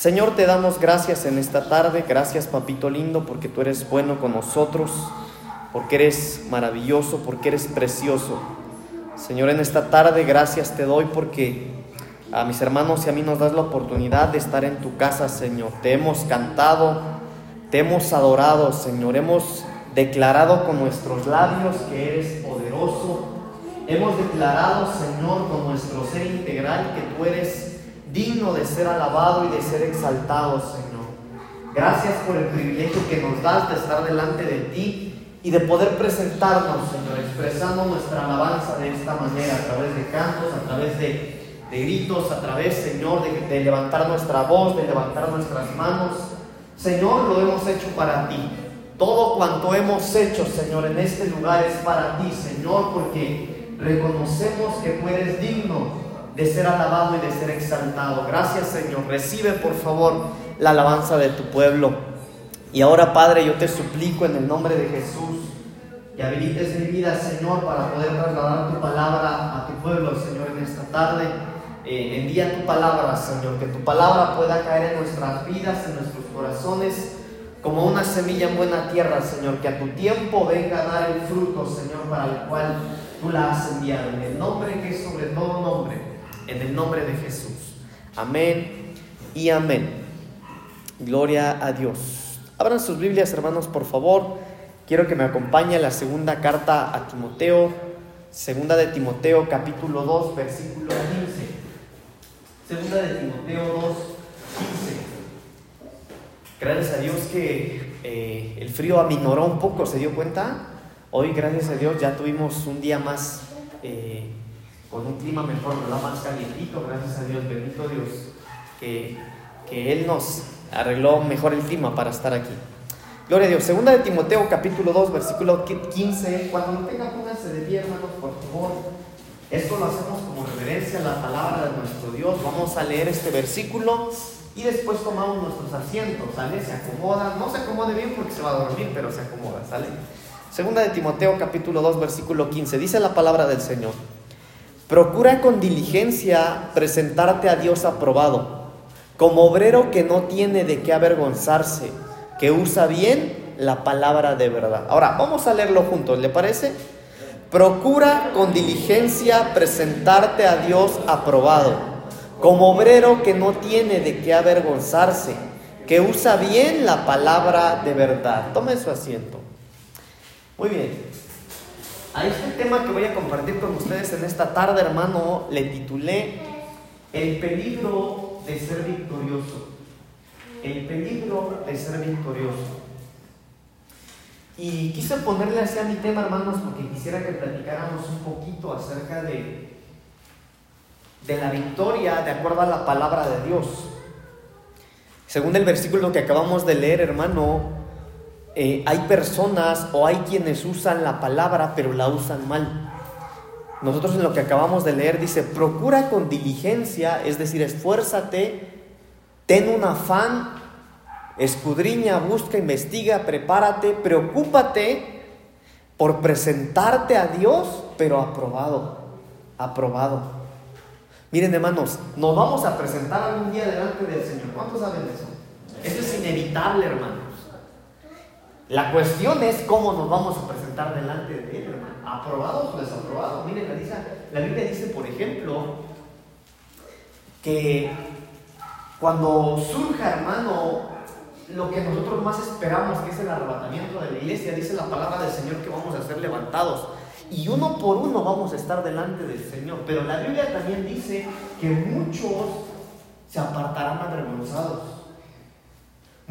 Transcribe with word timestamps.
Señor, 0.00 0.34
te 0.34 0.46
damos 0.46 0.80
gracias 0.80 1.26
en 1.26 1.36
esta 1.36 1.68
tarde, 1.68 2.06
gracias 2.08 2.46
papito 2.46 2.88
lindo, 2.88 3.26
porque 3.26 3.50
tú 3.50 3.60
eres 3.60 3.90
bueno 3.90 4.18
con 4.18 4.32
nosotros, 4.32 4.90
porque 5.74 5.96
eres 5.96 6.46
maravilloso, 6.48 7.18
porque 7.18 7.48
eres 7.48 7.66
precioso. 7.66 8.40
Señor, 9.14 9.50
en 9.50 9.60
esta 9.60 9.90
tarde 9.90 10.24
gracias 10.24 10.74
te 10.74 10.86
doy 10.86 11.04
porque 11.12 11.66
a 12.32 12.46
mis 12.46 12.62
hermanos 12.62 13.04
y 13.04 13.10
a 13.10 13.12
mí 13.12 13.20
nos 13.20 13.40
das 13.40 13.52
la 13.52 13.60
oportunidad 13.60 14.28
de 14.28 14.38
estar 14.38 14.64
en 14.64 14.78
tu 14.78 14.96
casa, 14.96 15.28
Señor. 15.28 15.70
Te 15.82 15.92
hemos 15.92 16.20
cantado, 16.20 17.02
te 17.70 17.80
hemos 17.80 18.14
adorado, 18.14 18.72
Señor. 18.72 19.18
Hemos 19.18 19.66
declarado 19.94 20.64
con 20.64 20.80
nuestros 20.80 21.26
labios 21.26 21.76
que 21.90 22.14
eres 22.14 22.42
poderoso. 22.42 23.28
Hemos 23.86 24.16
declarado, 24.16 24.88
Señor, 24.94 25.50
con 25.50 25.68
nuestro 25.68 26.06
ser 26.06 26.24
integral 26.24 26.94
que 26.94 27.02
tú 27.14 27.26
eres 27.26 27.69
digno 28.12 28.52
de 28.52 28.64
ser 28.64 28.86
alabado 28.86 29.44
y 29.44 29.48
de 29.48 29.62
ser 29.62 29.82
exaltado, 29.82 30.60
Señor. 30.60 30.90
Gracias 31.74 32.14
por 32.26 32.36
el 32.36 32.46
privilegio 32.46 33.00
que 33.08 33.22
nos 33.22 33.42
das 33.42 33.68
de 33.68 33.76
estar 33.76 34.04
delante 34.04 34.44
de 34.44 34.58
ti 34.74 35.38
y 35.42 35.50
de 35.50 35.60
poder 35.60 35.90
presentarnos, 35.96 36.90
Señor, 36.90 37.18
expresando 37.18 37.84
nuestra 37.84 38.24
alabanza 38.24 38.76
de 38.78 38.90
esta 38.90 39.14
manera, 39.14 39.54
a 39.54 39.66
través 39.66 39.94
de 39.94 40.06
cantos, 40.08 40.52
a 40.52 40.68
través 40.68 40.98
de, 40.98 41.40
gritos, 41.70 42.32
a 42.32 42.40
través, 42.40 42.74
Señor, 42.74 43.22
de, 43.22 43.46
de 43.46 43.64
levantar 43.64 44.08
nuestra 44.08 44.42
voz, 44.42 44.76
de 44.76 44.82
levantar 44.82 45.28
nuestras 45.28 45.74
manos. 45.76 46.16
Señor, 46.76 47.28
lo 47.28 47.40
hemos 47.40 47.64
hecho 47.68 47.86
para 47.94 48.28
ti. 48.28 48.50
Todo 48.98 49.36
cuanto 49.36 49.72
hemos 49.74 50.14
hecho, 50.14 50.44
Señor, 50.44 50.86
en 50.86 50.98
este 50.98 51.28
lugar 51.28 51.64
es 51.64 51.76
para 51.76 52.18
ti, 52.18 52.30
Señor, 52.32 52.92
porque 52.92 53.76
reconocemos 53.78 54.74
que 54.82 54.90
tú 54.90 55.08
eres 55.08 55.40
digno 55.40 56.09
de 56.40 56.46
ser 56.46 56.66
alabado 56.66 57.16
y 57.16 57.26
de 57.26 57.32
ser 57.38 57.50
exaltado. 57.50 58.24
Gracias, 58.26 58.68
Señor. 58.68 59.06
Recibe, 59.06 59.52
por 59.52 59.74
favor, 59.74 60.28
la 60.58 60.70
alabanza 60.70 61.18
de 61.18 61.28
tu 61.28 61.42
pueblo. 61.50 61.92
Y 62.72 62.80
ahora, 62.80 63.12
Padre, 63.12 63.44
yo 63.44 63.54
te 63.54 63.68
suplico 63.68 64.24
en 64.24 64.36
el 64.36 64.48
nombre 64.48 64.74
de 64.74 64.88
Jesús 64.88 65.36
que 66.16 66.22
habilites 66.22 66.80
mi 66.80 66.86
vida, 66.86 67.14
Señor, 67.14 67.62
para 67.62 67.92
poder 67.92 68.08
trasladar 68.08 68.72
tu 68.72 68.80
palabra 68.80 69.56
a 69.56 69.66
tu 69.66 69.74
pueblo, 69.82 70.12
Señor, 70.18 70.48
en 70.56 70.64
esta 70.64 70.82
tarde. 70.84 71.24
Eh, 71.84 72.22
envía 72.22 72.58
tu 72.58 72.64
palabra, 72.64 73.14
Señor, 73.16 73.58
que 73.58 73.66
tu 73.66 73.84
palabra 73.84 74.34
pueda 74.36 74.64
caer 74.64 74.92
en 74.92 75.00
nuestras 75.00 75.46
vidas, 75.46 75.86
en 75.86 75.96
nuestros 75.96 76.24
corazones, 76.34 77.16
como 77.62 77.84
una 77.84 78.02
semilla 78.02 78.48
en 78.48 78.56
buena 78.56 78.88
tierra, 78.90 79.20
Señor, 79.20 79.58
que 79.58 79.68
a 79.68 79.78
tu 79.78 79.88
tiempo 79.88 80.46
venga 80.46 80.80
a 80.80 80.84
dar 80.84 81.10
el 81.10 81.20
fruto, 81.22 81.66
Señor, 81.66 82.04
para 82.08 82.24
el 82.24 82.48
cual 82.48 82.76
tú 83.20 83.28
la 83.28 83.50
has 83.50 83.72
enviado. 83.72 84.08
En 84.10 84.22
el 84.22 84.38
nombre 84.38 84.80
que 84.80 84.88
es 84.88 85.04
sobre 85.04 85.26
todo 85.26 85.60
nombre, 85.60 86.09
en 86.50 86.60
el 86.62 86.74
nombre 86.74 87.04
de 87.04 87.14
Jesús. 87.14 87.76
Amén 88.16 88.94
y 89.34 89.50
amén. 89.50 89.88
Gloria 90.98 91.64
a 91.64 91.72
Dios. 91.72 92.40
Abran 92.58 92.80
sus 92.80 92.98
Biblias, 92.98 93.32
hermanos, 93.32 93.68
por 93.68 93.84
favor. 93.84 94.38
Quiero 94.86 95.06
que 95.06 95.14
me 95.14 95.24
acompañe 95.24 95.78
la 95.78 95.92
segunda 95.92 96.40
carta 96.40 96.94
a 96.94 97.06
Timoteo, 97.06 97.72
segunda 98.30 98.76
de 98.76 98.88
Timoteo, 98.88 99.48
capítulo 99.48 100.02
2, 100.02 100.36
versículo 100.36 100.88
15. 100.88 101.60
Segunda 102.68 102.96
de 102.96 103.14
Timoteo 103.14 103.64
2, 103.64 103.82
15. 103.82 105.00
Gracias 106.60 106.98
a 106.98 107.00
Dios 107.00 107.16
que 107.32 107.94
eh, 108.02 108.58
el 108.60 108.68
frío 108.68 109.00
aminoró 109.00 109.46
un 109.46 109.58
poco, 109.60 109.86
¿se 109.86 109.98
dio 109.98 110.14
cuenta? 110.14 110.66
Hoy, 111.12 111.32
gracias 111.32 111.70
a 111.70 111.76
Dios, 111.76 112.00
ya 112.00 112.16
tuvimos 112.16 112.66
un 112.66 112.80
día 112.80 112.98
más 112.98 113.42
eh, 113.82 114.30
con 114.90 115.06
un 115.06 115.18
clima 115.18 115.42
mejor, 115.42 115.74
Más 115.88 116.20
calientito, 116.20 116.84
gracias 116.86 117.20
a 117.20 117.24
Dios, 117.24 117.48
bendito 117.48 117.88
Dios, 117.88 118.08
que, 118.80 119.16
que 119.68 119.92
Él 119.92 120.06
nos 120.06 120.42
arregló 120.72 121.20
mejor 121.22 121.54
el 121.54 121.60
clima 121.60 121.94
para 121.94 122.10
estar 122.10 122.32
aquí. 122.32 122.52
Gloria 123.28 123.46
a 123.46 123.50
Dios. 123.50 123.62
Segunda 123.62 123.92
de 123.92 124.00
Timoteo, 124.00 124.48
capítulo 124.48 124.92
2, 124.92 125.12
versículo 125.12 125.64
15. 125.64 126.48
Cuando 126.50 126.80
lo 126.80 126.86
tengan, 126.88 127.12
pónganse 127.12 127.52
de 127.52 127.60
pie, 127.60 127.78
hermanos, 127.78 128.10
por 128.20 128.32
favor. 128.40 128.72
Esto 129.50 129.78
lo 129.78 129.84
hacemos 129.84 130.20
como 130.22 130.46
reverencia 130.46 130.98
a 130.98 131.02
la 131.02 131.22
palabra 131.22 131.68
de 131.68 131.76
nuestro 131.76 132.10
Dios. 132.10 132.42
Vamos 132.42 132.76
a 132.76 132.82
leer 132.82 133.06
este 133.06 133.30
versículo 133.30 134.10
y 134.56 134.62
después 134.64 135.02
tomamos 135.04 135.42
nuestros 135.42 135.72
asientos, 135.72 136.28
¿sale? 136.34 136.64
Se 136.64 136.72
acomoda, 136.72 137.36
no 137.38 137.50
se 137.50 137.58
acomode 137.58 137.94
bien 137.94 138.14
porque 138.16 138.32
se 138.32 138.42
va 138.42 138.50
a 138.50 138.64
dormir, 138.64 138.90
pero 138.92 139.12
se 139.12 139.20
acomoda, 139.20 139.62
¿sale? 139.68 139.86
Segunda 140.50 140.82
de 140.82 140.88
Timoteo, 140.88 141.38
capítulo 141.38 141.82
2, 141.82 142.00
versículo 142.00 142.50
15. 142.50 142.78
Dice 142.78 142.98
la 142.98 143.14
palabra 143.14 143.46
del 143.46 143.60
Señor. 143.60 143.92
Procura 144.90 145.40
con 145.40 145.60
diligencia 145.60 146.70
presentarte 146.74 147.48
a 147.48 147.54
Dios 147.54 147.84
aprobado, 147.84 148.72
como 149.16 149.44
obrero 149.44 149.92
que 149.92 150.02
no 150.02 150.24
tiene 150.24 150.64
de 150.64 150.82
qué 150.82 150.92
avergonzarse, 150.92 151.92
que 152.40 152.50
usa 152.50 152.88
bien 152.88 153.54
la 153.56 153.84
palabra 153.84 154.34
de 154.34 154.48
verdad. 154.48 154.86
Ahora, 154.88 155.14
vamos 155.16 155.46
a 155.46 155.54
leerlo 155.54 155.82
juntos, 155.82 156.18
¿le 156.18 156.28
parece? 156.28 156.72
Procura 157.52 158.32
con 158.34 158.52
diligencia 158.52 159.54
presentarte 159.54 160.48
a 160.48 160.56
Dios 160.56 160.98
aprobado, 161.06 161.76
como 162.40 162.72
obrero 162.72 163.22
que 163.22 163.32
no 163.32 163.52
tiene 163.52 164.00
de 164.00 164.18
qué 164.18 164.34
avergonzarse, 164.34 165.36
que 165.86 166.00
usa 166.00 166.34
bien 166.34 166.84
la 166.84 167.06
palabra 167.06 167.82
de 167.84 167.94
verdad. 167.94 168.52
Tome 168.52 168.76
su 168.76 168.90
asiento. 168.90 169.38
Muy 170.58 170.68
bien. 170.68 171.09
A 172.12 172.26
este 172.26 172.50
tema 172.62 172.82
que 172.82 172.90
voy 172.90 173.04
a 173.04 173.14
compartir 173.14 173.60
con 173.60 173.76
ustedes 173.76 174.12
en 174.14 174.24
esta 174.24 174.52
tarde, 174.52 174.80
hermano, 174.80 175.46
le 175.50 175.62
titulé 175.62 176.40
El 177.12 177.38
peligro 177.38 178.40
de 178.44 178.58
ser 178.58 178.82
victorioso. 178.82 179.68
El 180.64 180.86
peligro 180.86 181.62
de 181.64 181.78
ser 181.78 182.00
victorioso. 182.04 182.80
Y 184.58 184.90
quise 184.92 185.18
ponerle 185.18 185.60
así 185.60 185.78
a 185.78 185.84
mi 185.84 185.94
tema, 185.94 186.22
hermanos, 186.22 186.56
porque 186.64 186.88
quisiera 186.88 187.24
que 187.24 187.32
platicáramos 187.32 188.08
un 188.08 188.18
poquito 188.18 188.74
acerca 188.74 189.22
de, 189.22 189.78
de 191.26 191.36
la 191.36 191.50
victoria 191.52 192.22
de 192.22 192.32
acuerdo 192.32 192.62
a 192.62 192.66
la 192.66 192.84
palabra 192.84 193.28
de 193.28 193.46
Dios. 193.46 193.66
Según 195.28 195.54
el 195.54 195.64
versículo 195.64 196.10
que 196.10 196.18
acabamos 196.18 196.66
de 196.66 196.74
leer, 196.74 197.00
hermano, 197.00 197.79
eh, 198.54 198.82
hay 198.86 198.98
personas 199.00 199.88
o 199.92 200.06
hay 200.06 200.16
quienes 200.28 200.64
usan 200.64 201.04
la 201.04 201.20
palabra 201.20 201.74
pero 201.76 201.92
la 201.92 202.08
usan 202.08 202.48
mal. 202.48 202.90
Nosotros 203.82 204.14
en 204.14 204.22
lo 204.22 204.32
que 204.32 204.40
acabamos 204.40 204.84
de 204.84 204.92
leer 204.92 205.18
dice, 205.18 205.42
procura 205.42 206.10
con 206.10 206.28
diligencia, 206.28 207.24
es 207.24 207.38
decir, 207.38 207.62
esfuérzate, 207.62 208.82
ten 209.46 209.68
un 209.68 209.84
afán, 209.84 210.50
escudriña, 211.38 212.18
busca, 212.18 212.58
investiga, 212.58 213.20
prepárate, 213.20 213.92
preocúpate 213.92 215.22
por 215.96 216.20
presentarte 216.20 217.16
a 217.16 217.28
Dios, 217.28 217.84
pero 217.96 218.20
aprobado, 218.20 218.98
aprobado. 219.56 220.40
Miren 221.30 221.54
hermanos, 221.54 221.98
nos 222.16 222.36
vamos 222.36 222.64
a 222.64 222.76
presentar 222.76 223.22
algún 223.22 223.52
día 223.52 223.64
delante 223.64 224.04
del 224.04 224.22
Señor. 224.22 224.48
¿Cuántos 224.54 224.80
saben 224.80 225.02
eso? 225.02 225.24
Eso 225.82 226.00
es 226.00 226.18
inevitable, 226.18 226.86
hermano. 226.86 227.29
La 228.70 228.92
cuestión 228.92 229.42
es 229.42 229.62
cómo 229.62 229.92
nos 229.94 230.08
vamos 230.08 230.38
a 230.38 230.46
presentar 230.46 230.94
delante 230.94 231.34
de 231.34 231.58
Él, 231.58 231.74
hermano. 231.74 231.94
¿Aprobados 232.06 232.72
o 232.72 232.78
desaprobados? 232.78 233.44
Miren, 233.44 233.66
la, 233.68 234.40
la 234.40 234.46
Biblia 234.46 234.70
dice, 234.70 234.86
por 234.94 235.04
ejemplo, 235.04 235.74
que 237.42 237.90
cuando 239.00 239.58
surja, 239.58 240.10
hermano, 240.10 240.82
lo 241.48 241.68
que 241.68 241.80
nosotros 241.80 242.22
más 242.22 242.38
esperamos, 242.38 243.00
que 243.00 243.10
es 243.10 243.18
el 243.18 243.28
arrebatamiento 243.28 244.00
de 244.02 244.12
la 244.12 244.18
iglesia, 244.18 244.52
dice 244.52 244.74
la 244.74 244.84
palabra 244.84 245.22
del 245.22 245.32
Señor 245.32 245.56
que 245.56 245.68
vamos 245.68 245.92
a 245.96 246.06
ser 246.06 246.18
levantados. 246.18 246.90
Y 247.28 247.48
uno 247.48 247.76
por 247.76 247.96
uno 247.96 248.22
vamos 248.22 248.52
a 248.52 248.56
estar 248.56 248.84
delante 248.84 249.26
del 249.26 249.50
Señor. 249.50 249.80
Pero 249.84 250.04
la 250.04 250.18
Biblia 250.18 250.52
también 250.52 250.86
dice 250.86 251.26
que 251.60 251.70
muchos 251.70 252.46
se 253.28 253.40
apartarán 253.40 253.98
avergonzados. 253.98 254.99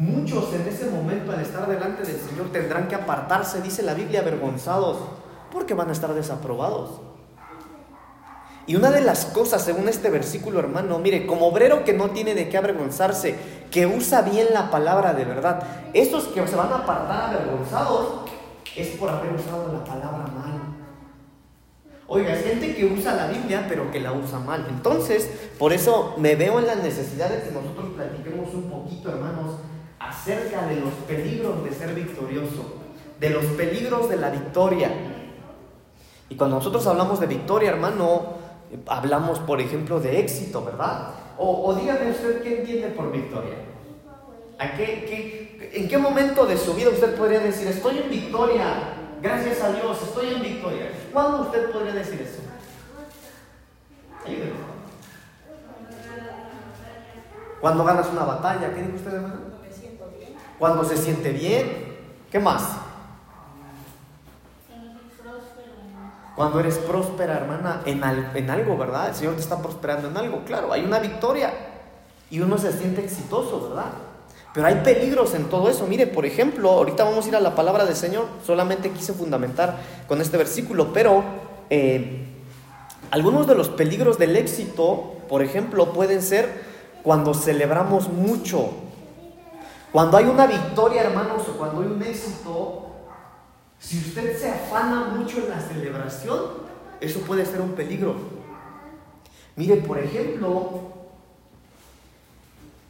Muchos 0.00 0.54
en 0.54 0.66
ese 0.66 0.88
momento 0.88 1.30
al 1.30 1.42
estar 1.42 1.68
delante 1.68 2.04
del 2.04 2.18
Señor 2.18 2.50
tendrán 2.50 2.88
que 2.88 2.94
apartarse, 2.94 3.60
dice 3.60 3.82
la 3.82 3.92
Biblia, 3.92 4.20
avergonzados, 4.20 4.96
porque 5.52 5.74
van 5.74 5.90
a 5.90 5.92
estar 5.92 6.14
desaprobados. 6.14 7.02
Y 8.66 8.76
una 8.76 8.90
de 8.90 9.02
las 9.02 9.26
cosas, 9.26 9.62
según 9.62 9.90
este 9.90 10.08
versículo, 10.08 10.58
hermano, 10.58 10.98
mire, 11.00 11.26
como 11.26 11.48
obrero 11.48 11.84
que 11.84 11.92
no 11.92 12.12
tiene 12.12 12.34
de 12.34 12.48
qué 12.48 12.56
avergonzarse, 12.56 13.34
que 13.70 13.86
usa 13.86 14.22
bien 14.22 14.46
la 14.54 14.70
palabra 14.70 15.12
de 15.12 15.26
verdad, 15.26 15.62
esos 15.92 16.28
que 16.28 16.48
se 16.48 16.56
van 16.56 16.72
a 16.72 16.76
apartar 16.76 17.34
avergonzados 17.34 18.30
es 18.74 18.88
por 18.96 19.10
haber 19.10 19.34
usado 19.34 19.70
la 19.70 19.84
palabra 19.84 20.24
mal. 20.28 20.60
Oiga, 22.06 22.32
es 22.32 22.42
gente 22.42 22.74
que 22.74 22.86
usa 22.86 23.16
la 23.16 23.26
Biblia, 23.26 23.66
pero 23.68 23.90
que 23.90 24.00
la 24.00 24.12
usa 24.12 24.38
mal. 24.38 24.64
Entonces, 24.70 25.30
por 25.58 25.74
eso 25.74 26.14
me 26.16 26.36
veo 26.36 26.58
en 26.58 26.66
la 26.66 26.76
necesidad 26.76 27.28
de 27.28 27.42
que 27.42 27.50
nosotros 27.50 27.90
platiquemos 27.94 28.54
un 28.54 28.70
poquito, 28.70 29.10
hermanos, 29.10 29.56
acerca 30.00 30.66
de 30.66 30.80
los 30.80 30.92
peligros 31.06 31.62
de 31.62 31.72
ser 31.72 31.94
victorioso, 31.94 32.80
de 33.20 33.30
los 33.30 33.44
peligros 33.44 34.08
de 34.08 34.16
la 34.16 34.30
victoria. 34.30 34.90
Y 36.30 36.36
cuando 36.36 36.56
nosotros 36.56 36.86
hablamos 36.86 37.20
de 37.20 37.26
victoria, 37.26 37.70
hermano, 37.70 38.34
hablamos, 38.86 39.38
por 39.40 39.60
ejemplo, 39.60 40.00
de 40.00 40.18
éxito, 40.18 40.64
¿verdad? 40.64 41.10
O, 41.36 41.74
dígame 41.74 42.10
usted 42.10 42.42
qué 42.42 42.60
entiende 42.60 42.88
por 42.88 43.12
victoria. 43.12 43.56
¿A 44.58 44.72
qué, 44.72 45.70
¿En 45.74 45.88
qué 45.88 45.98
momento 45.98 46.46
de 46.46 46.56
su 46.56 46.74
vida 46.74 46.90
usted 46.90 47.16
podría 47.16 47.40
decir, 47.40 47.68
estoy 47.68 47.98
en 47.98 48.10
victoria, 48.10 48.64
gracias 49.22 49.62
a 49.62 49.72
Dios, 49.72 50.02
estoy 50.02 50.34
en 50.34 50.42
victoria? 50.42 50.90
¿Cuándo 51.12 51.42
usted 51.42 51.70
podría 51.70 51.92
decir 51.92 52.20
eso? 52.22 52.40
Cuando 57.60 57.84
ganas 57.84 58.08
una 58.10 58.24
batalla, 58.24 58.72
¿qué 58.74 58.82
dijo 58.82 58.96
usted, 58.96 59.14
hermano? 59.14 59.49
Cuando 60.60 60.84
se 60.84 60.98
siente 60.98 61.32
bien. 61.32 61.88
¿Qué 62.30 62.38
más? 62.38 62.62
Cuando 66.36 66.60
eres 66.60 66.78
próspera, 66.78 67.34
hermana, 67.38 67.80
en, 67.86 68.02
en 68.34 68.50
algo, 68.50 68.76
¿verdad? 68.76 69.08
El 69.08 69.14
Señor 69.14 69.34
te 69.34 69.40
está 69.40 69.60
prosperando 69.60 70.08
en 70.08 70.16
algo. 70.16 70.44
Claro, 70.44 70.72
hay 70.72 70.84
una 70.84 70.98
victoria 70.98 71.52
y 72.30 72.40
uno 72.40 72.58
se 72.58 72.72
siente 72.72 73.02
exitoso, 73.02 73.70
¿verdad? 73.70 73.92
Pero 74.52 74.66
hay 74.66 74.76
peligros 74.76 75.34
en 75.34 75.44
todo 75.44 75.70
eso. 75.70 75.86
Mire, 75.86 76.06
por 76.06 76.26
ejemplo, 76.26 76.70
ahorita 76.70 77.04
vamos 77.04 77.24
a 77.24 77.28
ir 77.28 77.36
a 77.36 77.40
la 77.40 77.54
palabra 77.54 77.86
del 77.86 77.96
Señor. 77.96 78.26
Solamente 78.46 78.90
quise 78.90 79.14
fundamentar 79.14 79.78
con 80.06 80.20
este 80.20 80.36
versículo, 80.36 80.92
pero 80.92 81.24
eh, 81.70 82.26
algunos 83.10 83.46
de 83.46 83.54
los 83.54 83.70
peligros 83.70 84.18
del 84.18 84.36
éxito, 84.36 85.14
por 85.26 85.42
ejemplo, 85.42 85.94
pueden 85.94 86.20
ser 86.20 86.48
cuando 87.02 87.32
celebramos 87.32 88.08
mucho. 88.08 88.89
Cuando 89.92 90.16
hay 90.16 90.26
una 90.26 90.46
victoria, 90.46 91.02
hermanos, 91.02 91.48
o 91.48 91.58
cuando 91.58 91.82
hay 91.82 91.88
un 91.88 92.02
éxito, 92.02 92.90
si 93.78 93.98
usted 93.98 94.38
se 94.38 94.50
afana 94.50 95.08
mucho 95.16 95.38
en 95.38 95.50
la 95.50 95.60
celebración, 95.60 96.40
eso 97.00 97.20
puede 97.20 97.44
ser 97.44 97.60
un 97.60 97.72
peligro. 97.72 98.14
Mire, 99.56 99.76
por 99.76 99.98
ejemplo, 99.98 100.82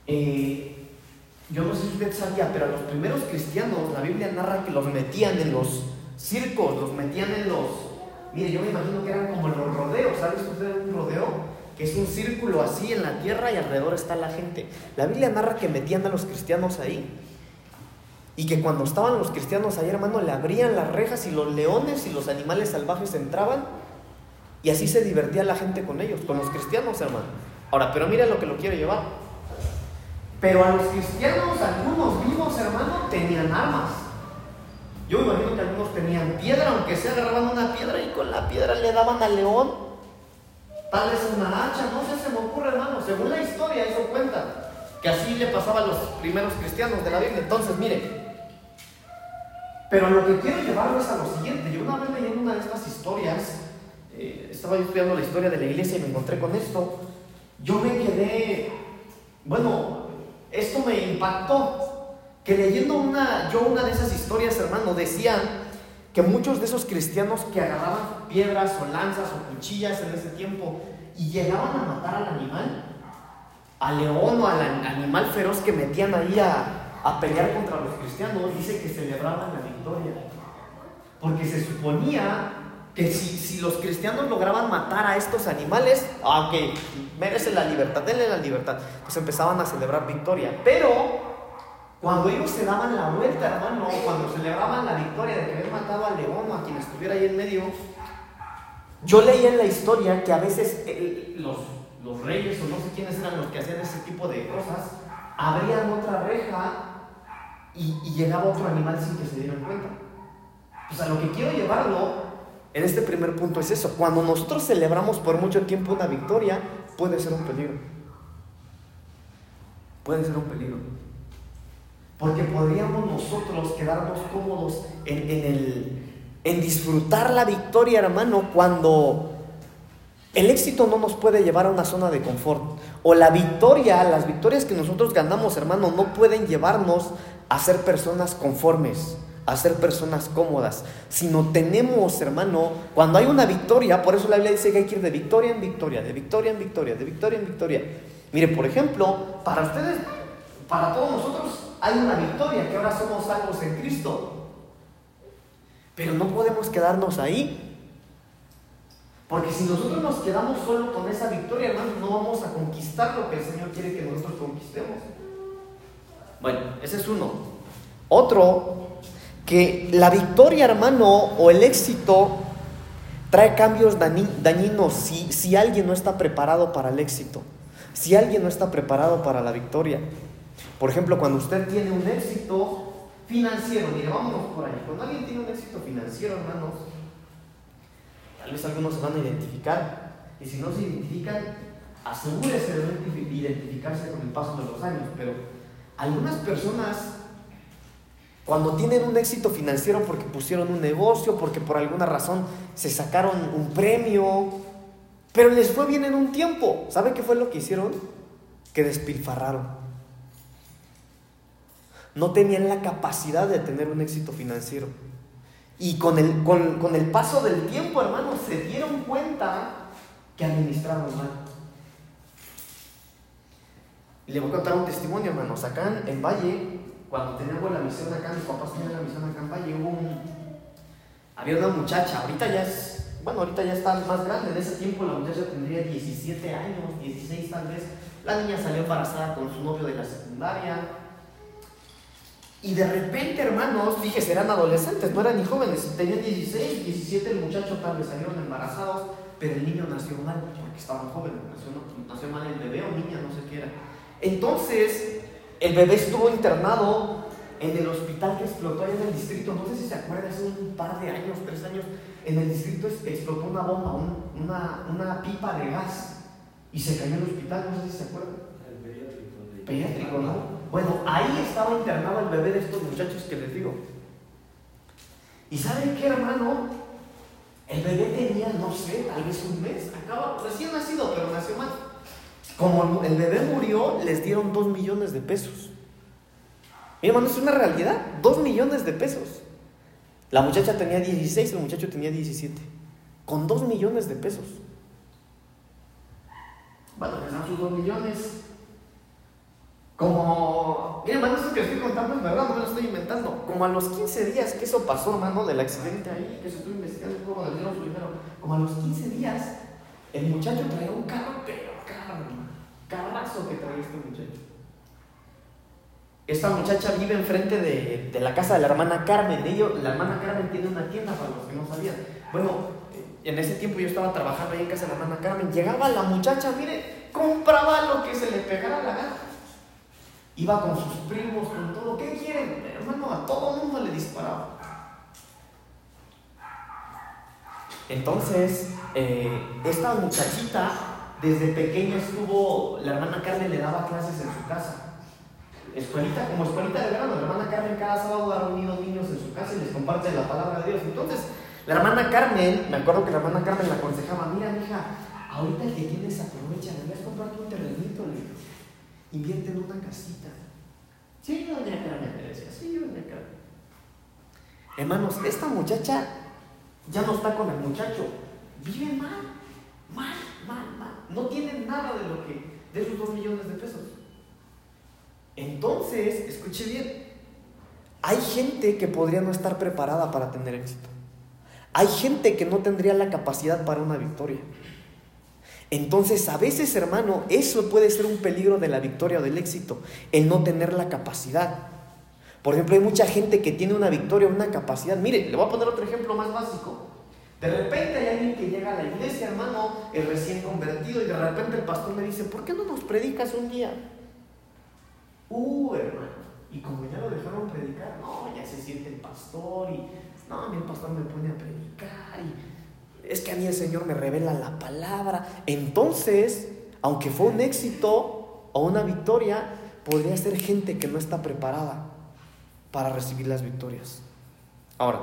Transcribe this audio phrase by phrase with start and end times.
[0.07, 0.89] eh,
[1.49, 4.71] yo no sé si usted sabía, pero a los primeros cristianos la Biblia narra que
[4.71, 5.85] los metían en los
[6.19, 7.67] circos, los metían en los...
[8.35, 11.50] Mire, yo me imagino que eran como los rodeos, ¿sabes usted un rodeo?
[11.81, 14.67] Es un círculo así en la tierra y alrededor está la gente.
[14.99, 17.09] La Biblia narra que metían a los cristianos ahí.
[18.37, 22.07] Y que cuando estaban los cristianos ahí, hermano, le abrían las rejas y los leones
[22.07, 23.65] y los animales salvajes entraban.
[24.63, 27.25] Y así se divertía la gente con ellos, con los cristianos, hermano.
[27.71, 29.01] Ahora, pero mira lo que lo quiere llevar.
[30.39, 33.91] Pero a los cristianos, algunos vivos, hermano, tenían armas.
[35.09, 38.49] Yo me imagino que algunos tenían piedra, aunque se agarraban una piedra y con la
[38.51, 39.90] piedra le daban al león.
[40.91, 43.01] Tal vez una hacha, no sé, se me ocurre, hermano.
[43.05, 44.45] Según la historia, eso cuenta.
[45.01, 47.39] Que así le pasaba a los primeros cristianos de la Biblia.
[47.39, 48.21] Entonces, mire,
[49.91, 51.73] pero lo que quiero llevarlo es a lo siguiente.
[51.73, 53.61] Yo una vez leyendo una de estas historias,
[54.17, 57.01] eh, estaba estudiando la historia de la iglesia y me encontré con esto.
[57.63, 58.73] Yo me quedé,
[59.45, 60.07] bueno,
[60.51, 62.17] esto me impactó.
[62.45, 65.41] Que leyendo una, yo una de esas historias, hermano, decían
[66.13, 70.81] que muchos de esos cristianos que agarraban piedras o lanzas o cuchillas en ese tiempo
[71.17, 72.85] y llegaban a matar al animal,
[73.79, 78.55] al león o al animal feroz que metían ahí a, a pelear contra los cristianos,
[78.57, 80.13] dice que celebraban la victoria.
[81.21, 82.53] Porque se suponía
[82.95, 88.29] que si, los cristianos lograban matar a estos animales, aunque ah, merece la libertad, denle
[88.29, 90.61] la libertad, pues empezaban a celebrar victoria.
[90.65, 91.30] Pero
[92.01, 96.07] cuando ellos se daban la vuelta, hermano, cuando celebraban la victoria de que haber matado
[96.07, 97.63] al león o a quien estuviera ahí en medio,
[99.05, 100.85] yo leía en la historia que a veces
[101.37, 101.59] los,
[102.03, 104.93] los reyes o no sé quiénes eran los que hacían ese tipo de cosas,
[105.37, 106.91] abrían otra reja
[107.75, 109.89] y, llegaba otro animal sin que se dieran cuenta.
[110.91, 112.15] O sea, lo que quiero llevarlo
[112.73, 113.95] en este primer punto es eso.
[113.97, 116.61] Cuando nosotros celebramos por mucho tiempo una victoria,
[116.97, 117.79] puede ser un peligro.
[120.03, 120.77] Puede ser un peligro.
[122.21, 126.03] Porque podríamos nosotros quedarnos cómodos en, en, el,
[126.45, 129.31] en disfrutar la victoria, hermano, cuando
[130.35, 132.63] el éxito no nos puede llevar a una zona de confort.
[133.03, 137.11] O la victoria, las victorias que nosotros ganamos, hermano, no pueden llevarnos
[137.49, 144.03] a ser personas conformes, a ser personas cómodas, sino tenemos, hermano, cuando hay una victoria,
[144.03, 146.53] por eso la Biblia dice que hay que ir de victoria en victoria, de victoria
[146.53, 147.83] en victoria, de victoria en victoria.
[148.33, 149.97] Mire, por ejemplo, para ustedes,
[150.71, 151.51] para todos nosotros,
[151.81, 154.47] hay una victoria, que ahora somos salvos en Cristo.
[155.97, 157.77] Pero no podemos quedarnos ahí.
[159.29, 163.29] Porque si nosotros nos quedamos solo con esa victoria, hermano, no vamos a conquistar lo
[163.29, 164.99] que el Señor quiere que nosotros conquistemos.
[166.41, 167.33] Bueno, ese es uno.
[168.09, 169.01] Otro,
[169.45, 172.39] que la victoria, hermano, o el éxito
[173.31, 177.43] trae cambios dañinos si, si alguien no está preparado para el éxito,
[177.93, 179.99] si alguien no está preparado para la victoria.
[180.81, 182.95] Por ejemplo, cuando usted tiene un éxito
[183.29, 184.83] financiero, mire, vámonos por ahí.
[184.87, 186.71] Cuando alguien tiene un éxito financiero, hermanos,
[188.41, 190.13] tal vez algunos se van a identificar.
[190.41, 191.45] Y si no se identifican,
[192.03, 195.03] asegúrese de identificarse con el paso de los años.
[195.19, 195.35] Pero
[195.99, 196.97] algunas personas,
[198.47, 203.51] cuando tienen un éxito financiero porque pusieron un negocio, porque por alguna razón se sacaron
[203.55, 204.49] un premio,
[205.35, 207.93] pero les fue bien en un tiempo, ¿sabe qué fue lo que hicieron?
[208.73, 209.90] Que despilfarraron.
[212.15, 214.89] No tenían la capacidad de tener un éxito financiero.
[215.79, 219.89] Y con el, con, con el paso del tiempo, hermanos, se dieron cuenta
[220.37, 221.31] que administraron mal
[224.33, 225.65] le voy a contar un testimonio, hermanos.
[225.65, 229.51] Acá en, Valle, cuando teníamos la misión acá, mis papás tenían la misión acá en
[229.51, 230.21] Valle, hubo un,
[231.37, 235.05] había una muchacha, ahorita ya es, bueno, ahorita ya está más grande, en ese tiempo
[235.05, 237.83] la muchacha tendría 17 años, 16 tal vez.
[238.25, 240.77] La niña salió embarazada con su novio de la secundaria.
[242.63, 247.41] Y de repente, hermanos, fíjese, eran adolescentes, no eran ni jóvenes, tenían 16, 17, el
[247.41, 251.71] muchacho tal vez salieron embarazados, pero el niño nació mal, porque estaban jóvenes, nació,
[252.07, 253.69] nació mal el bebé o niña, no sé qué era.
[254.21, 255.21] Entonces,
[255.59, 259.83] el bebé estuvo internado en el hospital que explotó allá en el distrito, no sé
[259.83, 261.85] si se acuerdan, hace un par de años, tres años,
[262.27, 263.95] en el distrito explotó una bomba,
[264.39, 266.25] una, una pipa de gas
[266.73, 268.37] y se cayó el hospital, no sé si se acuerdan.
[269.57, 270.19] El pediátrico.
[270.19, 270.60] ¿no?
[270.71, 273.75] Bueno, ahí estaba internado el bebé de estos muchachos que les digo.
[275.51, 276.69] ¿Y saben qué, hermano?
[277.67, 281.71] El bebé tenía, no sé, tal vez un mes, acaba, recién nacido, pero nació mal.
[282.57, 285.71] Como el bebé murió, les dieron dos millones de pesos.
[287.03, 289.43] Mi hermano, es una realidad, dos millones de pesos.
[290.31, 292.61] La muchacha tenía 16, el muchacho tenía 17.
[293.25, 294.45] Con dos millones de pesos.
[296.97, 298.50] Bueno, dan sus dos millones.
[300.01, 303.45] Como, mira, hermano, esto que estoy contando es verdad, no me lo estoy inventando.
[303.47, 306.73] Como a los 15 días que eso pasó, hermano, del accidente ahí, que se estuvo
[306.73, 308.09] investigando del su dinero,
[308.41, 309.57] como a los 15 días,
[310.15, 312.17] el muchacho traía un carro, pero carro,
[312.89, 314.41] carrazo que traía este muchacho.
[316.27, 319.47] Esta muchacha vive enfrente de, de la casa de la hermana Carmen.
[319.47, 321.97] Ellos, la hermana Carmen tiene una tienda para los que no sabían.
[322.33, 322.53] Bueno,
[323.23, 326.05] en ese tiempo yo estaba trabajando ahí en casa de la hermana Carmen, llegaba la
[326.05, 329.30] muchacha, mire, compraba lo que se le pegara la gana.
[330.37, 331.97] Iba con sus primos, con todo.
[331.97, 332.65] ¿Qué quieren?
[332.79, 334.59] Hermano, a todo mundo le disparaba.
[337.89, 340.71] Entonces, eh, esta muchachita
[341.21, 344.95] desde pequeña estuvo, la hermana Carmen le daba clases en su casa.
[345.75, 349.35] Escuelita, como escuelita de verano, la hermana Carmen cada sábado ha reunido niños en su
[349.35, 350.83] casa y les comparte la palabra de Dios.
[350.85, 351.19] Entonces,
[351.67, 354.81] la hermana Carmen, me acuerdo que la hermana Carmen la aconsejaba, mira hija,
[355.31, 357.90] ahorita el que tienes aprovecha, debes comprarte un terrenito,
[359.13, 360.29] invierte en una casita.
[361.23, 363.41] Sí, doña Carmen, me decía, sí, doña Carmen.
[364.77, 366.07] Hermanos, esta muchacha
[366.91, 368.07] ya no está con el muchacho,
[368.65, 369.21] vive mal,
[369.95, 370.15] mal,
[370.47, 370.95] mal, mal.
[371.11, 373.83] No tiene nada de lo que, de esos dos millones de pesos.
[375.37, 377.11] Entonces, escuche bien,
[378.03, 380.89] hay gente que podría no estar preparada para tener éxito.
[381.73, 384.41] Hay gente que no tendría la capacidad para una victoria.
[385.71, 389.79] Entonces, a veces, hermano, eso puede ser un peligro de la victoria o del éxito,
[390.11, 391.69] el no tener la capacidad.
[392.43, 394.97] Por ejemplo, hay mucha gente que tiene una victoria una capacidad.
[394.97, 396.89] Mire, le voy a poner otro ejemplo más básico.
[397.41, 401.17] De repente hay alguien que llega a la iglesia, hermano, el recién convertido, y de
[401.17, 403.73] repente el pastor le dice, ¿por qué no nos predicas un día?
[405.29, 406.21] Uh, hermano.
[406.53, 409.87] Y como ya lo dejaron predicar, no, ya se siente el pastor y
[410.29, 412.19] no, a mí el pastor me pone a predicar
[413.09, 415.43] es que a mí el Señor me revela la palabra.
[415.47, 416.49] Entonces,
[416.83, 419.45] aunque fue un éxito o una victoria,
[419.85, 421.87] podría ser gente que no está preparada
[422.71, 424.03] para recibir las victorias.
[424.79, 425.01] Ahora,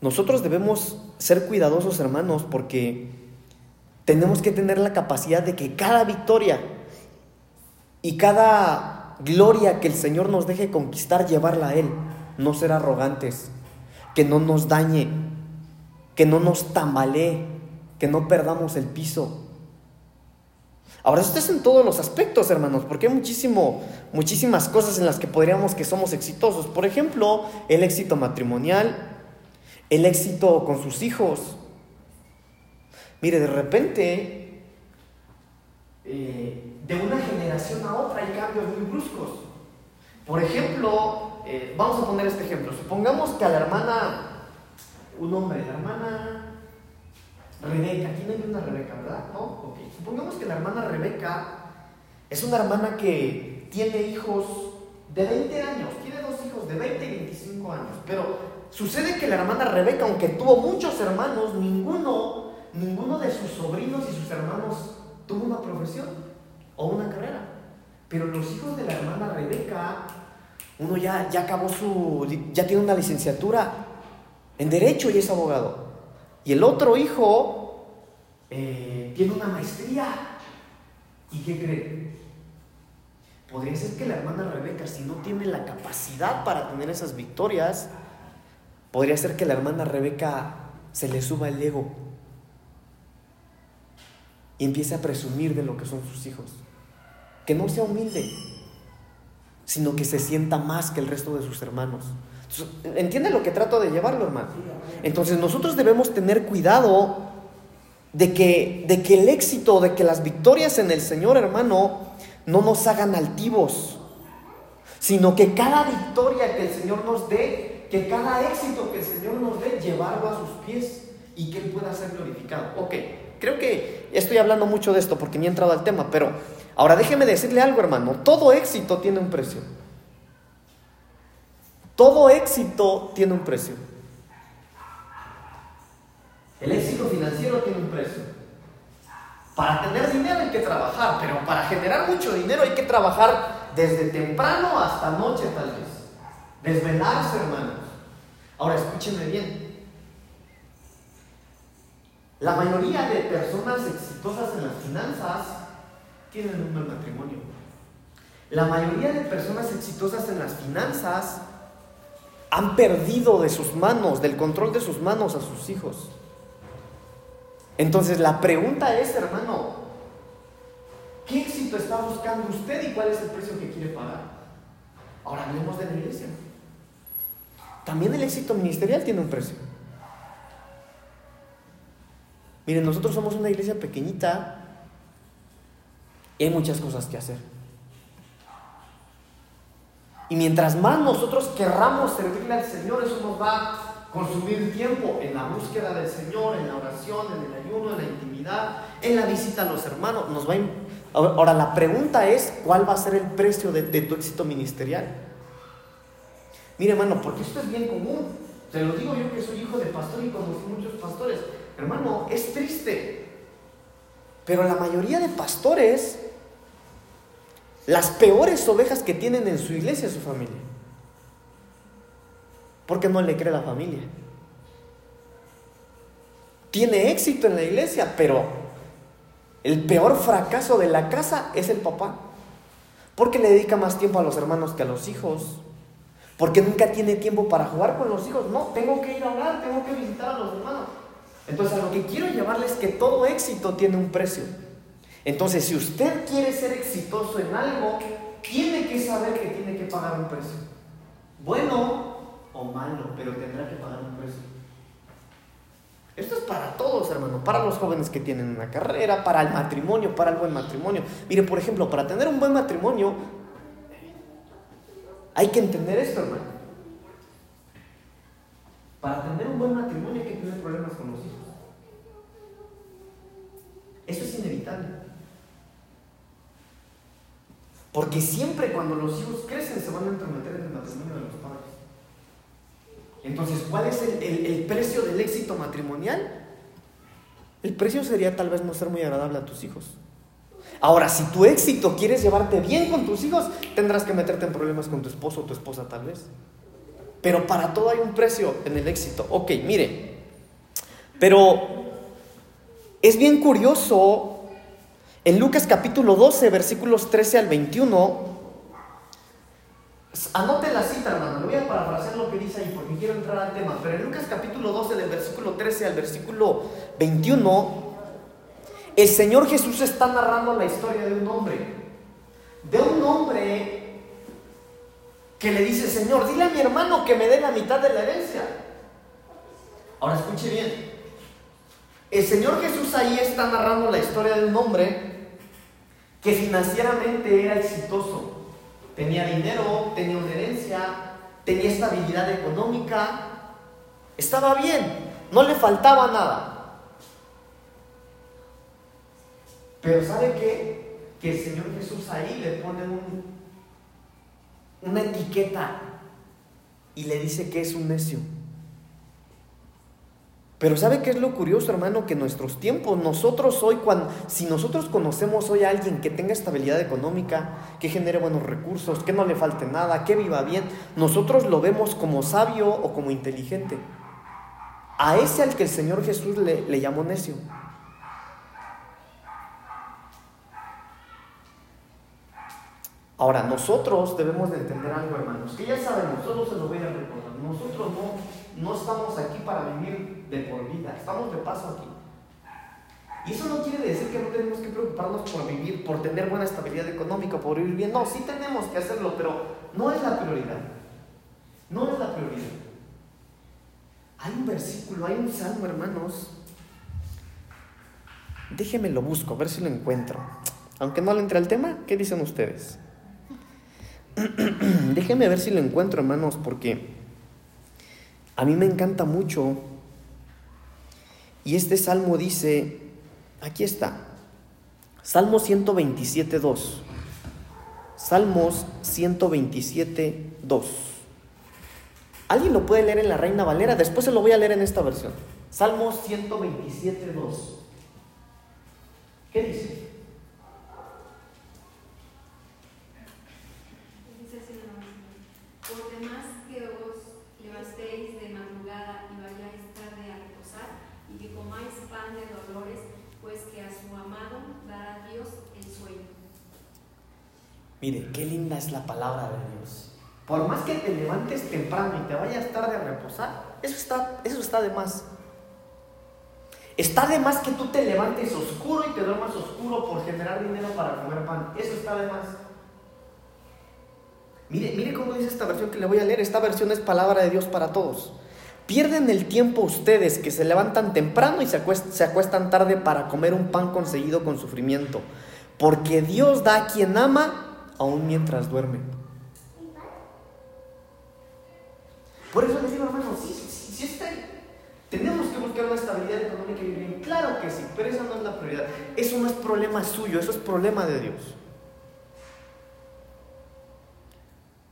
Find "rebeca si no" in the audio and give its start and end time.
84.50-85.14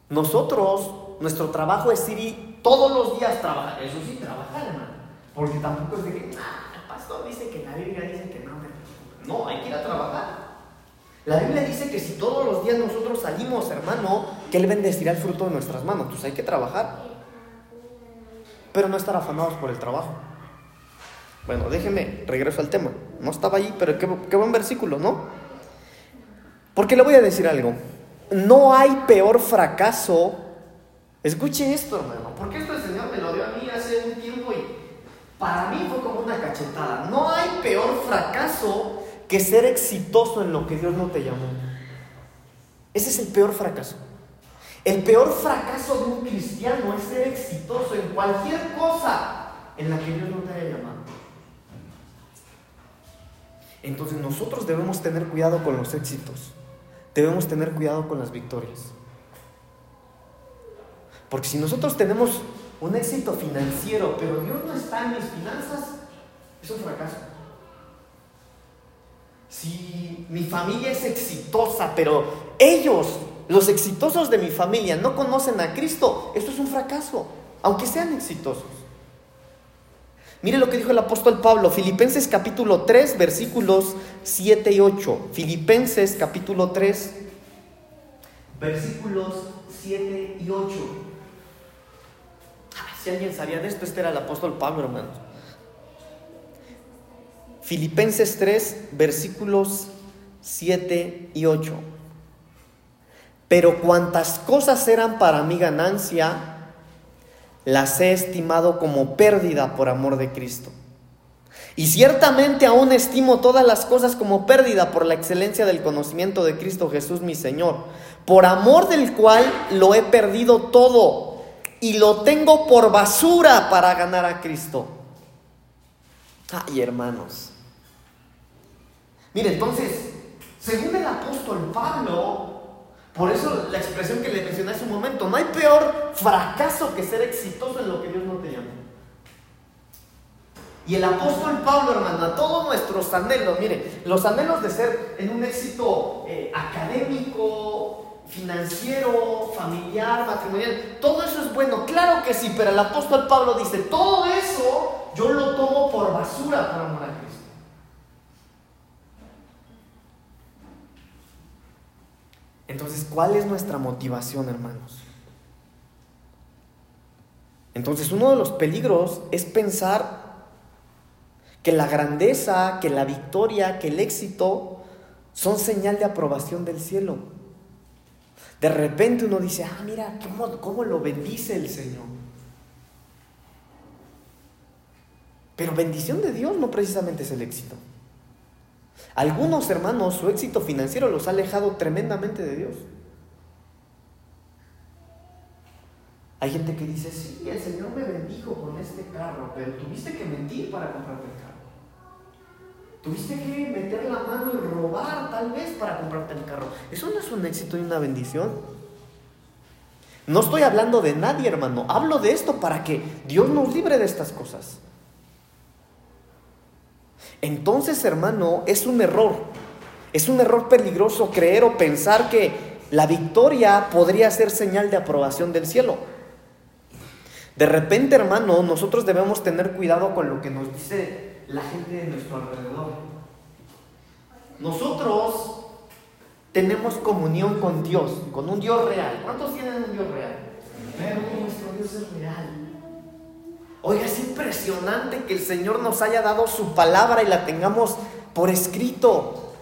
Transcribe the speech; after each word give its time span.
Nosotros, 0.08 0.90
nuestro 1.20 1.50
trabajo 1.50 1.92
es 1.92 2.08
ir 2.08 2.18
y 2.18 2.60
todos 2.62 2.92
los 2.92 3.18
días 3.18 3.40
trabajar. 3.40 3.82
Eso 3.82 3.98
sí, 4.04 4.18
trabajar, 4.20 4.66
hermano. 4.66 4.90
Porque 5.34 5.58
tampoco 5.58 5.96
es 5.96 6.04
de 6.04 6.14
que, 6.14 6.36
ah, 6.38 6.72
el 6.74 6.88
pastor 6.88 7.26
dice 7.26 7.48
que 7.50 7.64
la 7.64 7.76
Biblia 7.76 8.00
dice 8.02 8.30
que 8.30 8.40
no. 8.40 8.50
No, 9.26 9.46
hay 9.46 9.60
que 9.60 9.68
ir 9.68 9.74
a 9.74 9.84
trabajar. 9.84 10.49
La 11.26 11.38
Biblia 11.38 11.62
dice 11.62 11.90
que 11.90 12.00
si 12.00 12.14
todos 12.14 12.46
los 12.46 12.64
días 12.64 12.78
nosotros 12.78 13.20
salimos, 13.20 13.70
hermano, 13.70 14.26
que 14.50 14.56
Él 14.56 14.66
bendecirá 14.66 15.12
el 15.12 15.18
fruto 15.18 15.44
de 15.46 15.50
nuestras 15.50 15.84
manos. 15.84 16.06
Pues 16.08 16.24
hay 16.24 16.32
que 16.32 16.42
trabajar. 16.42 17.04
Pero 18.72 18.88
no 18.88 18.96
estar 18.96 19.14
afanados 19.16 19.54
por 19.54 19.70
el 19.70 19.78
trabajo. 19.78 20.14
Bueno, 21.46 21.68
déjeme, 21.68 22.24
regreso 22.26 22.60
al 22.60 22.70
tema. 22.70 22.90
No 23.20 23.30
estaba 23.30 23.58
ahí, 23.58 23.74
pero 23.78 23.98
qué, 23.98 24.08
qué 24.30 24.36
buen 24.36 24.52
versículo, 24.52 24.98
¿no? 24.98 25.26
Porque 26.74 26.96
le 26.96 27.02
voy 27.02 27.14
a 27.14 27.20
decir 27.20 27.46
algo. 27.46 27.74
No 28.30 28.74
hay 28.74 29.02
peor 29.06 29.40
fracaso. 29.40 30.38
Escuche 31.22 31.74
esto, 31.74 31.96
hermano, 31.96 32.34
porque 32.38 32.58
esto 32.58 32.72
el 32.72 32.82
Señor 32.82 33.10
me 33.10 33.18
lo 33.18 33.34
dio 33.34 33.44
a 33.44 33.48
mí 33.48 33.68
hace 33.68 34.04
un 34.06 34.14
tiempo 34.22 34.52
y 34.52 34.64
para 35.38 35.68
mí 35.70 35.86
fue 35.90 36.00
como 36.00 36.20
una 36.20 36.40
cachetada. 36.40 37.08
No 37.10 37.30
hay 37.30 37.58
peor 37.62 38.02
fracaso 38.08 39.02
que 39.30 39.38
ser 39.38 39.64
exitoso 39.64 40.42
en 40.42 40.52
lo 40.52 40.66
que 40.66 40.76
Dios 40.76 40.92
no 40.92 41.06
te 41.06 41.22
llamó. 41.22 41.46
Ese 42.92 43.10
es 43.10 43.18
el 43.20 43.28
peor 43.28 43.52
fracaso. 43.52 43.94
El 44.84 45.04
peor 45.04 45.32
fracaso 45.32 45.98
de 45.98 46.04
un 46.04 46.20
cristiano 46.22 46.92
es 46.94 47.04
ser 47.04 47.28
exitoso 47.28 47.94
en 47.94 48.12
cualquier 48.12 48.72
cosa 48.76 49.52
en 49.76 49.88
la 49.88 50.00
que 50.00 50.14
Dios 50.14 50.28
no 50.28 50.38
te 50.38 50.52
haya 50.52 50.76
llamado. 50.76 50.96
Entonces 53.84 54.18
nosotros 54.18 54.66
debemos 54.66 55.00
tener 55.00 55.24
cuidado 55.28 55.62
con 55.62 55.76
los 55.76 55.94
éxitos. 55.94 56.50
Debemos 57.14 57.46
tener 57.46 57.70
cuidado 57.70 58.08
con 58.08 58.18
las 58.18 58.32
victorias. 58.32 58.86
Porque 61.28 61.46
si 61.46 61.58
nosotros 61.58 61.96
tenemos 61.96 62.40
un 62.80 62.96
éxito 62.96 63.34
financiero, 63.34 64.16
pero 64.18 64.40
Dios 64.40 64.64
no 64.66 64.74
está 64.74 65.04
en 65.04 65.10
mis 65.12 65.24
finanzas, 65.24 66.00
es 66.60 66.70
un 66.70 66.80
fracaso. 66.80 67.29
Si 69.50 70.26
mi 70.28 70.44
familia 70.44 70.92
es 70.92 71.04
exitosa, 71.04 71.92
pero 71.96 72.24
ellos, 72.58 73.08
los 73.48 73.68
exitosos 73.68 74.30
de 74.30 74.38
mi 74.38 74.48
familia, 74.48 74.96
no 74.96 75.16
conocen 75.16 75.60
a 75.60 75.74
Cristo, 75.74 76.32
esto 76.36 76.52
es 76.52 76.58
un 76.60 76.68
fracaso, 76.68 77.26
aunque 77.62 77.86
sean 77.86 78.12
exitosos. 78.12 78.62
Mire 80.42 80.56
lo 80.56 80.70
que 80.70 80.78
dijo 80.78 80.92
el 80.92 80.98
apóstol 80.98 81.40
Pablo, 81.40 81.70
Filipenses 81.70 82.28
capítulo 82.28 82.82
3, 82.82 83.18
versículos 83.18 83.96
7 84.22 84.72
y 84.72 84.80
8. 84.80 85.18
Filipenses 85.32 86.16
capítulo 86.18 86.70
3, 86.70 87.14
versículos 88.60 89.34
7 89.82 90.38
y 90.40 90.48
8. 90.48 90.70
si 93.02 93.10
alguien 93.10 93.34
sabía 93.34 93.58
de 93.58 93.68
esto, 93.68 93.84
este 93.84 94.00
era 94.00 94.10
el 94.10 94.16
apóstol 94.16 94.56
Pablo, 94.58 94.84
hermanos. 94.84 95.16
Filipenses 97.62 98.38
3, 98.38 98.88
versículos 98.92 99.88
7 100.40 101.30
y 101.34 101.46
8. 101.46 101.72
Pero 103.48 103.80
cuantas 103.80 104.38
cosas 104.38 104.86
eran 104.88 105.18
para 105.18 105.42
mi 105.42 105.58
ganancia, 105.58 106.68
las 107.64 108.00
he 108.00 108.12
estimado 108.12 108.78
como 108.78 109.16
pérdida 109.16 109.74
por 109.76 109.88
amor 109.88 110.16
de 110.16 110.30
Cristo. 110.32 110.70
Y 111.76 111.86
ciertamente 111.86 112.66
aún 112.66 112.92
estimo 112.92 113.40
todas 113.40 113.66
las 113.66 113.84
cosas 113.86 114.16
como 114.16 114.46
pérdida 114.46 114.90
por 114.90 115.06
la 115.06 115.14
excelencia 115.14 115.66
del 115.66 115.82
conocimiento 115.82 116.44
de 116.44 116.58
Cristo 116.58 116.90
Jesús 116.90 117.20
mi 117.20 117.34
Señor, 117.34 117.84
por 118.24 118.46
amor 118.46 118.88
del 118.88 119.12
cual 119.14 119.44
lo 119.72 119.94
he 119.94 120.02
perdido 120.02 120.62
todo 120.62 121.42
y 121.80 121.94
lo 121.94 122.22
tengo 122.22 122.66
por 122.66 122.92
basura 122.92 123.68
para 123.70 123.94
ganar 123.94 124.24
a 124.24 124.40
Cristo. 124.40 124.86
Ay, 126.66 126.80
hermanos. 126.80 127.49
Mire, 129.32 129.54
entonces, 129.54 130.10
según 130.60 130.96
el 130.96 131.06
apóstol 131.06 131.70
Pablo, 131.72 132.50
por 133.14 133.30
eso 133.30 133.68
la 133.70 133.78
expresión 133.78 134.22
que 134.22 134.28
le 134.28 134.42
mencioné 134.42 134.72
hace 134.72 134.84
un 134.84 134.92
momento, 134.92 135.28
no 135.28 135.36
hay 135.36 135.44
peor 135.44 136.12
fracaso 136.14 136.94
que 136.94 137.02
ser 137.02 137.22
exitoso 137.22 137.80
en 137.80 137.88
lo 137.88 138.02
que 138.02 138.08
Dios 138.08 138.24
no 138.24 138.34
te 138.34 138.50
llama. 138.50 138.66
Y 140.86 140.96
el 140.96 141.04
apóstol 141.04 141.60
Pablo, 141.64 141.92
hermano, 141.92 142.24
a 142.24 142.34
todos 142.34 142.66
nuestros 142.66 143.12
anhelos, 143.14 143.60
mire, 143.60 144.02
los 144.04 144.24
anhelos 144.24 144.62
de 144.62 144.70
ser 144.70 145.16
en 145.18 145.30
un 145.30 145.44
éxito 145.44 146.24
eh, 146.26 146.50
académico, 146.54 148.22
financiero, 148.28 149.52
familiar, 149.56 150.26
matrimonial, 150.26 150.98
todo 151.00 151.22
eso 151.22 151.42
es 151.42 151.52
bueno, 151.52 151.84
claro 151.84 152.24
que 152.24 152.32
sí, 152.32 152.54
pero 152.56 152.70
el 152.70 152.78
apóstol 152.78 153.26
Pablo 153.28 153.54
dice, 153.54 153.78
todo 153.78 154.24
eso 154.26 155.10
yo 155.14 155.32
lo 155.32 155.56
tomo 155.56 155.90
por 155.90 156.12
basura 156.12 156.70
para 156.70 156.88
amar 156.88 157.02
a 157.04 157.20
Cristo. 157.20 157.40
Entonces, 162.70 163.04
¿cuál 163.10 163.34
es 163.34 163.46
nuestra 163.46 163.78
motivación, 163.78 164.48
hermanos? 164.48 165.00
Entonces, 167.74 168.12
uno 168.12 168.30
de 168.30 168.36
los 168.36 168.52
peligros 168.52 169.22
es 169.32 169.44
pensar 169.44 170.46
que 171.64 171.72
la 171.72 171.88
grandeza, 171.88 172.78
que 172.80 172.88
la 172.88 173.04
victoria, 173.04 173.80
que 173.80 173.88
el 173.88 173.98
éxito 173.98 174.84
son 175.32 175.58
señal 175.58 175.98
de 175.98 176.04
aprobación 176.04 176.64
del 176.64 176.78
cielo. 176.78 177.18
De 178.60 178.68
repente 178.68 179.24
uno 179.24 179.40
dice, 179.40 179.64
ah, 179.64 179.82
mira, 179.84 180.20
¿cómo, 180.22 180.60
cómo 180.60 180.84
lo 180.84 181.00
bendice 181.00 181.56
el 181.56 181.68
Señor? 181.68 182.04
Pero 185.56 185.74
bendición 185.74 186.22
de 186.22 186.32
Dios 186.32 186.56
no 186.56 186.70
precisamente 186.70 187.24
es 187.24 187.32
el 187.32 187.42
éxito. 187.42 187.74
Algunos 189.14 189.68
hermanos, 189.70 190.14
su 190.14 190.28
éxito 190.28 190.60
financiero 190.60 191.08
los 191.08 191.26
ha 191.26 191.30
alejado 191.30 191.72
tremendamente 191.76 192.42
de 192.42 192.56
Dios. 192.56 192.74
Hay 196.40 196.50
gente 196.50 196.74
que 196.74 196.86
dice, 196.86 197.10
sí, 197.10 197.48
el 197.50 197.60
Señor 197.60 197.90
me 197.94 198.02
bendijo 198.02 198.54
con 198.54 198.78
este 198.78 199.04
carro, 199.12 199.52
pero 199.54 199.72
tuviste 199.72 200.16
que 200.16 200.24
mentir 200.24 200.70
para 200.70 200.90
comprarte 200.92 201.26
el 201.26 201.32
carro. 201.32 201.50
Tuviste 203.02 203.34
que 203.34 203.68
meter 203.68 204.04
la 204.04 204.20
mano 204.20 204.50
y 204.54 204.56
robar 204.56 205.30
tal 205.30 205.52
vez 205.52 205.70
para 205.78 206.00
comprarte 206.00 206.34
el 206.34 206.44
carro. 206.44 206.66
Eso 206.90 207.10
no 207.12 207.18
es 207.18 207.30
un 207.30 207.44
éxito 207.44 207.76
y 207.76 207.80
una 207.80 207.98
bendición. 207.98 208.52
No 210.26 210.40
estoy 210.40 210.62
hablando 210.62 211.02
de 211.02 211.14
nadie, 211.14 211.48
hermano. 211.48 211.86
Hablo 211.88 212.18
de 212.18 212.32
esto 212.32 212.60
para 212.60 212.84
que 212.84 213.02
Dios 213.26 213.48
nos 213.48 213.74
libre 213.74 213.98
de 213.98 214.04
estas 214.04 214.32
cosas. 214.32 214.78
Entonces, 217.42 218.04
hermano, 218.04 218.64
es 218.66 218.86
un 218.86 219.00
error. 219.00 219.34
Es 220.12 220.28
un 220.28 220.40
error 220.40 220.68
peligroso 220.68 221.30
creer 221.30 221.64
o 221.64 221.78
pensar 221.78 222.28
que 222.28 222.52
la 222.90 223.06
victoria 223.06 223.88
podría 223.92 224.30
ser 224.30 224.50
señal 224.50 224.90
de 224.90 224.96
aprobación 224.96 225.52
del 225.52 225.66
cielo. 225.66 225.96
De 227.56 227.66
repente, 227.66 228.16
hermano, 228.16 228.62
nosotros 228.62 229.06
debemos 229.06 229.42
tener 229.42 229.72
cuidado 229.72 230.14
con 230.14 230.28
lo 230.28 230.40
que 230.40 230.50
nos 230.50 230.72
dice 230.72 231.42
la 231.48 231.62
gente 231.62 231.94
de 231.94 232.06
nuestro 232.06 232.36
alrededor. 232.36 232.92
Nosotros 234.58 235.66
tenemos 236.52 236.94
comunión 236.94 237.60
con 237.60 237.82
Dios, 237.82 238.12
con 238.32 238.48
un 238.48 238.60
Dios 238.60 238.84
real. 238.88 239.20
¿Cuántos 239.22 239.54
tienen 239.54 239.84
un 239.84 239.92
Dios 239.92 240.10
real? 240.10 240.36
Pero 240.98 241.20
nuestro 241.40 241.72
Dios 241.78 241.94
es 241.94 242.12
real. 242.18 242.69
Oiga, 243.82 244.04
es 244.04 244.18
impresionante 244.18 245.24
que 245.24 245.34
el 245.34 245.40
Señor 245.40 245.80
nos 245.80 246.02
haya 246.02 246.22
dado 246.22 246.46
su 246.46 246.74
palabra 246.74 247.22
y 247.22 247.26
la 247.26 247.46
tengamos 247.46 247.96
por 248.34 248.50
escrito. 248.50 249.54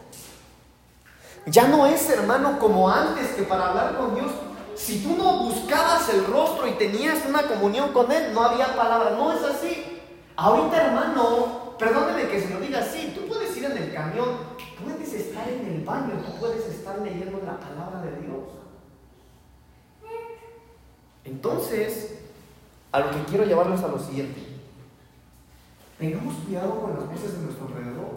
Ya 1.46 1.68
no 1.68 1.86
es, 1.86 2.10
hermano, 2.10 2.58
como 2.58 2.90
antes, 2.90 3.28
que 3.28 3.42
para 3.44 3.68
hablar 3.68 3.96
con 3.96 4.14
Dios 4.14 4.30
si 4.78 5.02
tú 5.02 5.16
no 5.16 5.42
buscabas 5.42 6.08
el 6.08 6.24
rostro 6.26 6.68
y 6.68 6.72
tenías 6.72 7.18
una 7.28 7.42
comunión 7.42 7.92
con 7.92 8.12
Él, 8.12 8.32
no 8.32 8.44
había 8.44 8.76
palabra. 8.76 9.10
No 9.10 9.32
es 9.32 9.42
así. 9.42 10.00
Ahorita, 10.36 10.86
hermano, 10.86 11.74
perdóneme 11.76 12.28
que 12.28 12.40
se 12.40 12.54
lo 12.54 12.60
diga 12.60 12.78
así. 12.78 13.12
Tú 13.12 13.26
puedes 13.26 13.56
ir 13.56 13.64
en 13.64 13.76
el 13.76 13.92
camión, 13.92 14.28
puedes 14.82 15.12
estar 15.12 15.48
en 15.48 15.66
el 15.66 15.84
baño, 15.84 16.22
tú 16.24 16.38
puedes 16.38 16.64
estar 16.66 17.00
leyendo 17.00 17.40
la 17.44 17.58
palabra 17.58 18.02
de 18.02 18.20
Dios. 18.20 18.44
Entonces, 21.24 22.20
a 22.92 23.00
lo 23.00 23.10
que 23.10 23.24
quiero 23.24 23.44
llevarlos 23.44 23.82
a 23.82 23.88
lo 23.88 23.98
siguiente. 23.98 24.40
Tengamos 25.98 26.34
cuidado 26.44 26.80
con 26.80 26.94
las 26.94 27.06
voces 27.06 27.32
de 27.32 27.44
nuestro 27.44 27.66
alrededor. 27.66 28.16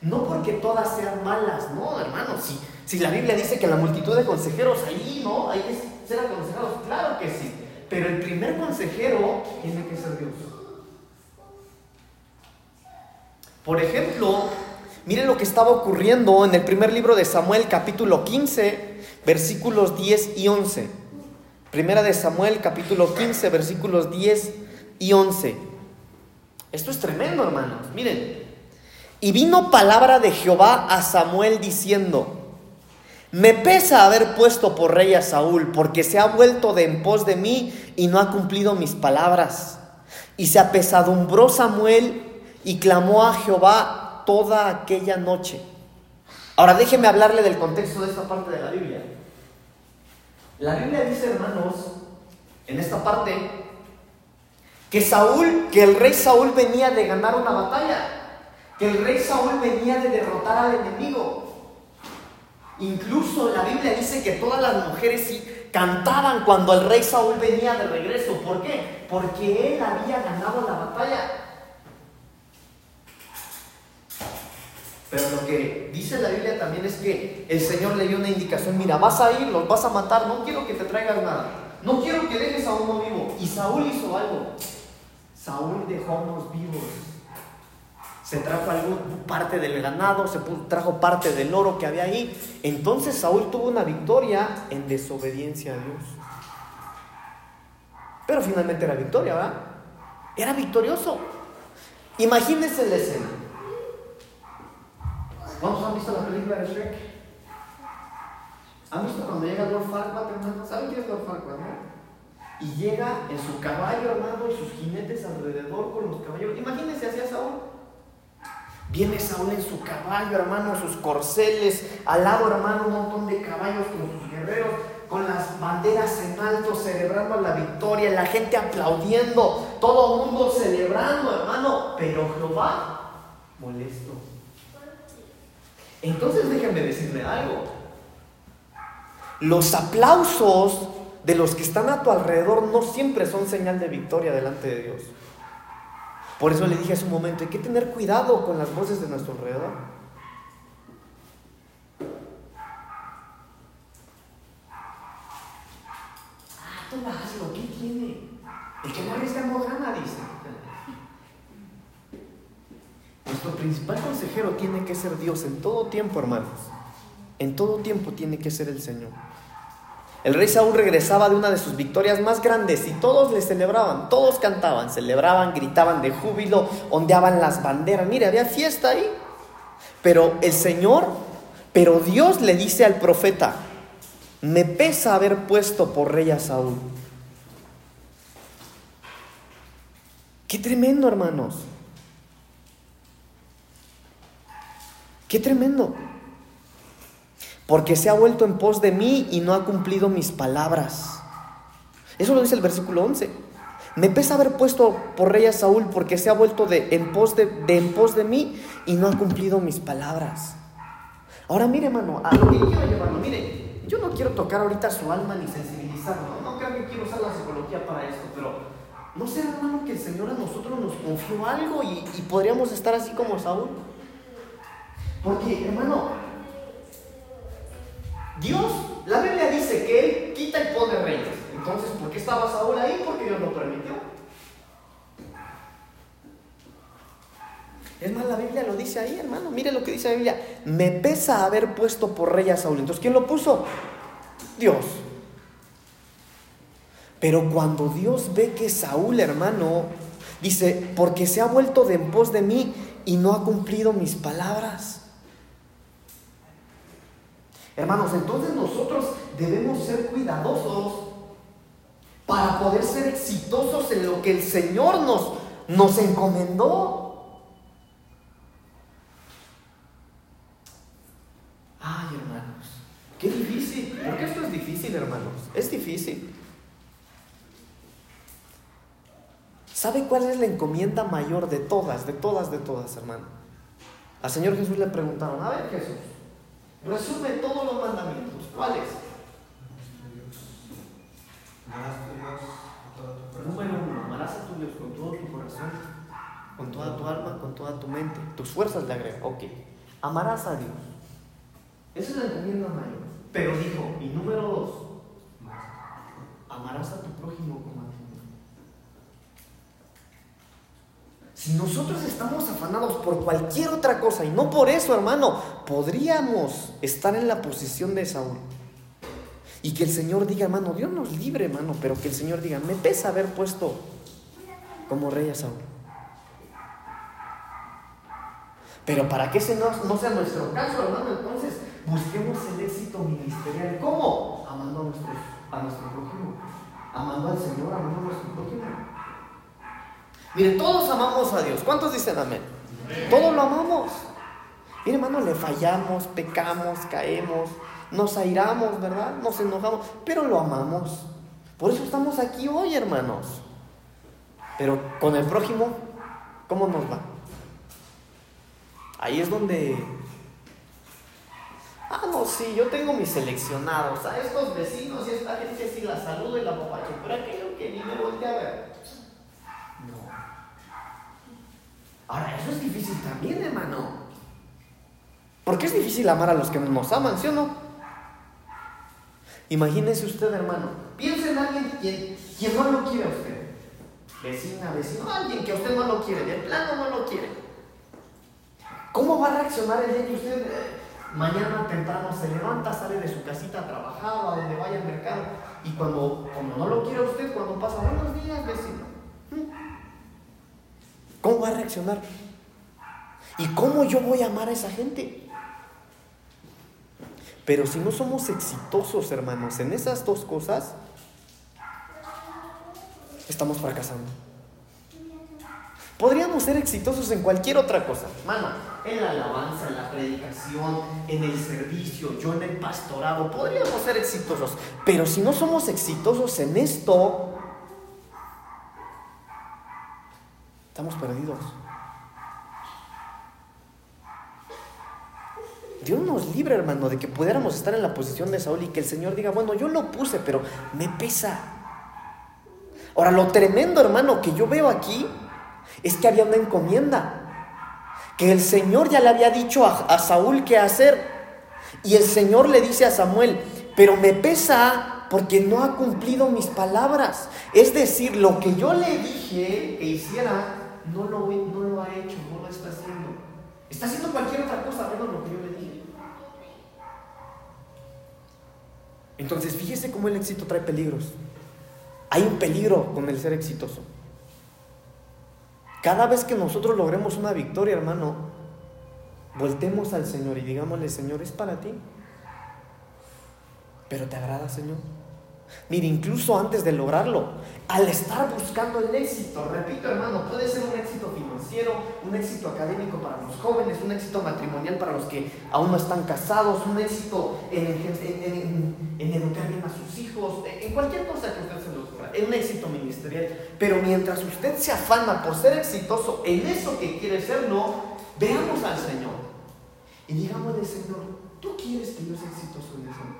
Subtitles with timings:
[0.00, 2.40] No porque todas sean malas, no, hermano.
[2.40, 5.50] Si, si la Biblia dice que la multitud de consejeros ahí, ¿no?
[5.50, 5.74] Hay que
[6.08, 7.52] ser aconsejados, claro que sí.
[7.90, 10.30] Pero el primer consejero tiene que ser Dios.
[13.64, 14.44] Por ejemplo,
[15.04, 20.38] miren lo que estaba ocurriendo en el primer libro de Samuel, capítulo 15, versículos 10
[20.38, 20.99] y 11.
[21.70, 24.54] Primera de Samuel, capítulo 15, versículos 10
[24.98, 25.56] y 11.
[26.72, 27.86] Esto es tremendo, hermanos.
[27.94, 28.42] Miren,
[29.20, 32.56] y vino palabra de Jehová a Samuel diciendo,
[33.30, 37.24] me pesa haber puesto por rey a Saúl, porque se ha vuelto de en pos
[37.24, 39.78] de mí y no ha cumplido mis palabras.
[40.36, 45.60] Y se apesadumbró Samuel y clamó a Jehová toda aquella noche.
[46.56, 49.19] Ahora déjeme hablarle del contexto de esta parte de la Biblia.
[50.60, 51.74] La Biblia dice, hermanos,
[52.66, 53.34] en esta parte,
[54.90, 58.20] que Saúl, que el rey Saúl venía de ganar una batalla
[58.80, 61.76] que el rey Saúl venía de derrotar al enemigo.
[62.78, 67.86] Incluso la Biblia dice que todas las mujeres cantaban cuando el rey Saúl venía de
[67.88, 68.38] regreso.
[68.40, 69.06] ¿Por qué?
[69.10, 71.49] Porque él había ganado la batalla.
[75.10, 78.78] Pero lo que dice la Biblia también es que el Señor le dio una indicación,
[78.78, 81.46] mira, vas a ir, los vas a matar, no quiero que te traigas nada,
[81.82, 83.36] no quiero que dejes a uno vivo.
[83.40, 84.54] Y Saúl hizo algo.
[85.34, 86.84] Saúl dejó a unos vivos
[88.30, 88.96] se trajo algo,
[89.26, 92.32] parte del ganado, se trajo parte del oro que había ahí.
[92.62, 96.04] Entonces Saúl tuvo una victoria en desobediencia a Dios.
[98.28, 99.54] Pero finalmente era victoria, ¿verdad?
[100.36, 101.18] Era victorioso.
[102.18, 103.26] Imagínense la escena.
[105.60, 106.94] ¿Cuántos han visto la película de Shrek?
[108.90, 110.66] ¿Han visto cuando llega Lord Farquaad, hermano?
[110.66, 111.90] ¿Saben quién es Lord Farquaad, no?
[112.60, 116.58] Y llega en su caballo, hermano, y sus jinetes alrededor con los caballos.
[116.58, 117.60] Imagínense hacia Saúl.
[118.90, 123.86] Viene Saúl en su caballo, hermano, sus corceles, al lado, hermano, un montón de caballos
[123.86, 124.72] con sus guerreros,
[125.08, 131.40] con las banderas en alto, celebrando la victoria, la gente aplaudiendo, todo el mundo celebrando,
[131.40, 133.00] hermano, pero Jehová
[133.60, 134.09] molesto.
[136.02, 137.64] Entonces déjenme decirle algo.
[139.40, 140.88] Los aplausos
[141.24, 144.82] de los que están a tu alrededor no siempre son señal de victoria delante de
[144.82, 145.02] Dios.
[146.38, 149.08] Por eso le dije hace un momento, hay que tener cuidado con las voces de
[149.08, 149.72] nuestro alrededor.
[156.62, 158.30] Ah, tú hazlo, ¿qué tiene?
[158.82, 160.30] El que no no gana, dice.
[163.42, 166.50] Nuestro principal consejero tiene que ser Dios en todo tiempo, hermanos.
[167.38, 169.08] En todo tiempo tiene que ser el Señor.
[170.24, 174.10] El rey Saúl regresaba de una de sus victorias más grandes y todos le celebraban,
[174.10, 178.06] todos cantaban, celebraban, gritaban de júbilo, ondeaban las banderas.
[178.06, 179.10] Mire, había fiesta ahí.
[180.02, 181.06] Pero el Señor,
[181.72, 183.56] pero Dios le dice al profeta,
[184.42, 186.74] me pesa haber puesto por rey a Saúl.
[190.46, 191.69] Qué tremendo, hermanos.
[195.30, 195.94] Qué tremendo
[197.68, 201.22] porque se ha vuelto en pos de mí y no ha cumplido mis palabras.
[202.18, 203.30] Eso lo dice el versículo 11.
[203.94, 207.36] Me pesa haber puesto por rey a Saúl porque se ha vuelto de en pos
[207.36, 210.56] de, en pos de mí y no ha cumplido mis palabras.
[211.46, 215.12] Ahora mire, hermano, a lo que quiero llevarlo, mire, yo no quiero tocar ahorita su
[215.12, 216.42] alma ni sensibilizar profundizarlo.
[216.42, 218.52] No creo que quiero usar la psicología para esto, pero
[219.14, 223.12] ¿no será, hermano, que el Señor a nosotros nos confió algo y podríamos estar así
[223.12, 223.68] como Saúl?
[225.22, 226.12] Porque, hermano,
[228.40, 228.72] Dios,
[229.06, 231.28] la Biblia dice que Él quita y pone reyes.
[231.54, 233.02] Entonces, ¿por qué estaba Saúl ahí?
[233.04, 233.92] Porque Dios lo permitió.
[238.00, 239.50] Es más, la Biblia lo dice ahí, hermano.
[239.50, 240.40] Mire lo que dice la Biblia.
[240.64, 242.78] Me pesa haber puesto por rey a Saúl.
[242.78, 243.66] Entonces, ¿quién lo puso?
[244.58, 244.86] Dios.
[247.20, 249.84] Pero cuando Dios ve que Saúl, hermano,
[250.40, 252.72] dice, porque se ha vuelto de en pos de mí
[253.04, 254.99] y no ha cumplido mis palabras.
[257.76, 259.06] Hermanos, entonces nosotros
[259.38, 261.10] debemos ser cuidadosos
[262.26, 265.32] para poder ser exitosos en lo que el Señor nos,
[265.68, 267.40] nos encomendó.
[271.80, 272.66] Ay, hermanos,
[273.18, 274.00] qué difícil.
[274.04, 275.32] Porque esto es difícil, hermanos.
[275.54, 276.34] Es difícil.
[279.72, 283.24] ¿Sabe cuál es la encomienda mayor de todas, de todas, de todas, hermano?
[284.22, 285.96] Al Señor Jesús le preguntaron, a ver Jesús,
[286.84, 288.46] resume todos los mandamientos.
[288.56, 288.88] ¿Cuáles?
[293.46, 295.70] Número uno, amarás a tu Dios con todo tu corazón,
[296.56, 298.20] con toda tu alma, con toda tu mente.
[298.36, 299.24] Tus fuerzas le agrega.
[299.24, 299.44] Ok,
[300.02, 300.70] amarás a Dios.
[301.94, 303.00] Esa es la encomienda mayor.
[303.32, 304.70] Pero dijo, y número dos,
[306.48, 308.22] amarás a tu prójimo como a ti mismo.
[311.40, 317.16] Si nosotros estamos afanados por cualquier otra cosa y no por eso, hermano, podríamos estar
[317.16, 318.36] en la posición de Saúl.
[319.62, 322.58] Y que el Señor diga, hermano, Dios nos libre, hermano, pero que el Señor diga,
[322.58, 323.72] me pesa haber puesto
[324.86, 325.54] como rey a Saúl.
[328.84, 331.54] Pero para que ese no, sea nuestro caso, hermano, entonces
[331.86, 333.78] busquemos el éxito ministerial.
[333.80, 334.46] ¿Cómo?
[334.46, 335.16] Amando a, nuestros,
[335.50, 336.34] a nuestro prójimo.
[336.92, 338.89] Amando al Señor, amando a nuestro prójimo.
[340.34, 341.60] Miren, todos amamos a Dios.
[341.64, 342.42] ¿Cuántos dicen amén?
[343.08, 343.90] Todos lo amamos.
[344.84, 347.50] Mire, hermano, le fallamos, pecamos, caemos,
[347.90, 349.16] nos airamos, ¿verdad?
[349.22, 351.06] Nos enojamos, pero lo amamos.
[351.58, 353.42] Por eso estamos aquí hoy, hermanos.
[354.56, 355.68] Pero con el prójimo,
[356.48, 357.00] ¿cómo nos va?
[358.98, 359.76] Ahí es donde...
[361.90, 364.04] Ah, no, sí, yo tengo mis seleccionados.
[364.06, 367.70] A estos vecinos y esta gente sí la saludo y la papacho, pero aquello que
[367.70, 368.72] ni me voltea a ver.
[369.88, 369.96] No.
[372.10, 374.00] Ahora, eso es difícil también, hermano.
[375.44, 377.54] Porque es difícil amar a los que nos aman, ¿sí o no?
[379.48, 380.70] Imagínese usted, hermano.
[380.96, 383.50] Piense en alguien quien, no lo quiere a usted.
[384.24, 387.28] Vecina, vecino, alguien que a usted no lo quiere, de plano no lo quiere.
[388.90, 390.80] ¿Cómo va a reaccionar el día que usted eh,
[391.14, 395.22] mañana temprano se levanta, sale de su casita a trabajar donde vaya al mercado?
[395.62, 398.89] Y cuando, como no lo quiere usted, cuando pasa buenos días, vecino.
[401.20, 402.00] ¿Cómo va a reaccionar?
[403.38, 405.28] ¿Y cómo yo voy a amar a esa gente?
[407.44, 410.74] Pero si no somos exitosos, hermanos, en esas dos cosas,
[413.28, 414.10] estamos fracasando.
[415.98, 418.48] Podríamos ser exitosos en cualquier otra cosa, hermano,
[418.86, 423.98] en la alabanza, en la predicación, en el servicio, yo en el pastorado, podríamos ser
[423.98, 424.52] exitosos.
[424.86, 427.39] Pero si no somos exitosos en esto,
[430.80, 431.38] estamos perdidos.
[435.84, 438.80] Dios nos libre, hermano, de que pudiéramos estar en la posición de Saúl y que
[438.80, 440.40] el Señor diga, bueno, yo lo puse, pero
[440.72, 441.38] me pesa.
[442.96, 445.06] Ahora, lo tremendo, hermano, que yo veo aquí
[445.82, 447.26] es que había una encomienda.
[448.16, 451.06] Que el Señor ya le había dicho a, Saúl qué hacer.
[451.82, 453.38] Y el Señor le dice a Samuel,
[453.76, 457.28] pero me pesa porque no ha cumplido mis palabras.
[457.52, 462.16] Es decir, lo que yo le dije que hiciera, no lo, no lo ha hecho,
[462.30, 463.08] no lo está haciendo.
[463.68, 465.82] Está haciendo cualquier otra cosa menos lo que yo le dije.
[469.18, 471.12] Entonces, fíjese cómo el éxito trae peligros.
[472.08, 473.82] Hay un peligro con el ser exitoso.
[475.82, 478.14] Cada vez que nosotros logremos una victoria, hermano,
[479.38, 481.72] voltemos al Señor y digámosle, Señor, es para ti.
[483.88, 484.76] Pero te agrada, Señor.
[485.68, 487.28] Mire, incluso antes de lograrlo,
[487.68, 491.72] al estar buscando el éxito, repito hermano, puede ser un éxito financiero,
[492.04, 496.02] un éxito académico para los jóvenes, un éxito matrimonial para los que aún no están
[496.02, 501.32] casados, un éxito en, en, en, en educar bien a sus hijos, en cualquier cosa
[501.32, 503.28] que usted se le ocurra, un éxito ministerial.
[503.58, 508.62] Pero mientras usted se afana por ser exitoso en eso que quiere ser, no, veamos
[508.64, 509.30] al Señor
[510.08, 510.98] y digámosle, Señor,
[511.40, 513.19] ¿tú quieres que yo sea exitoso en eso?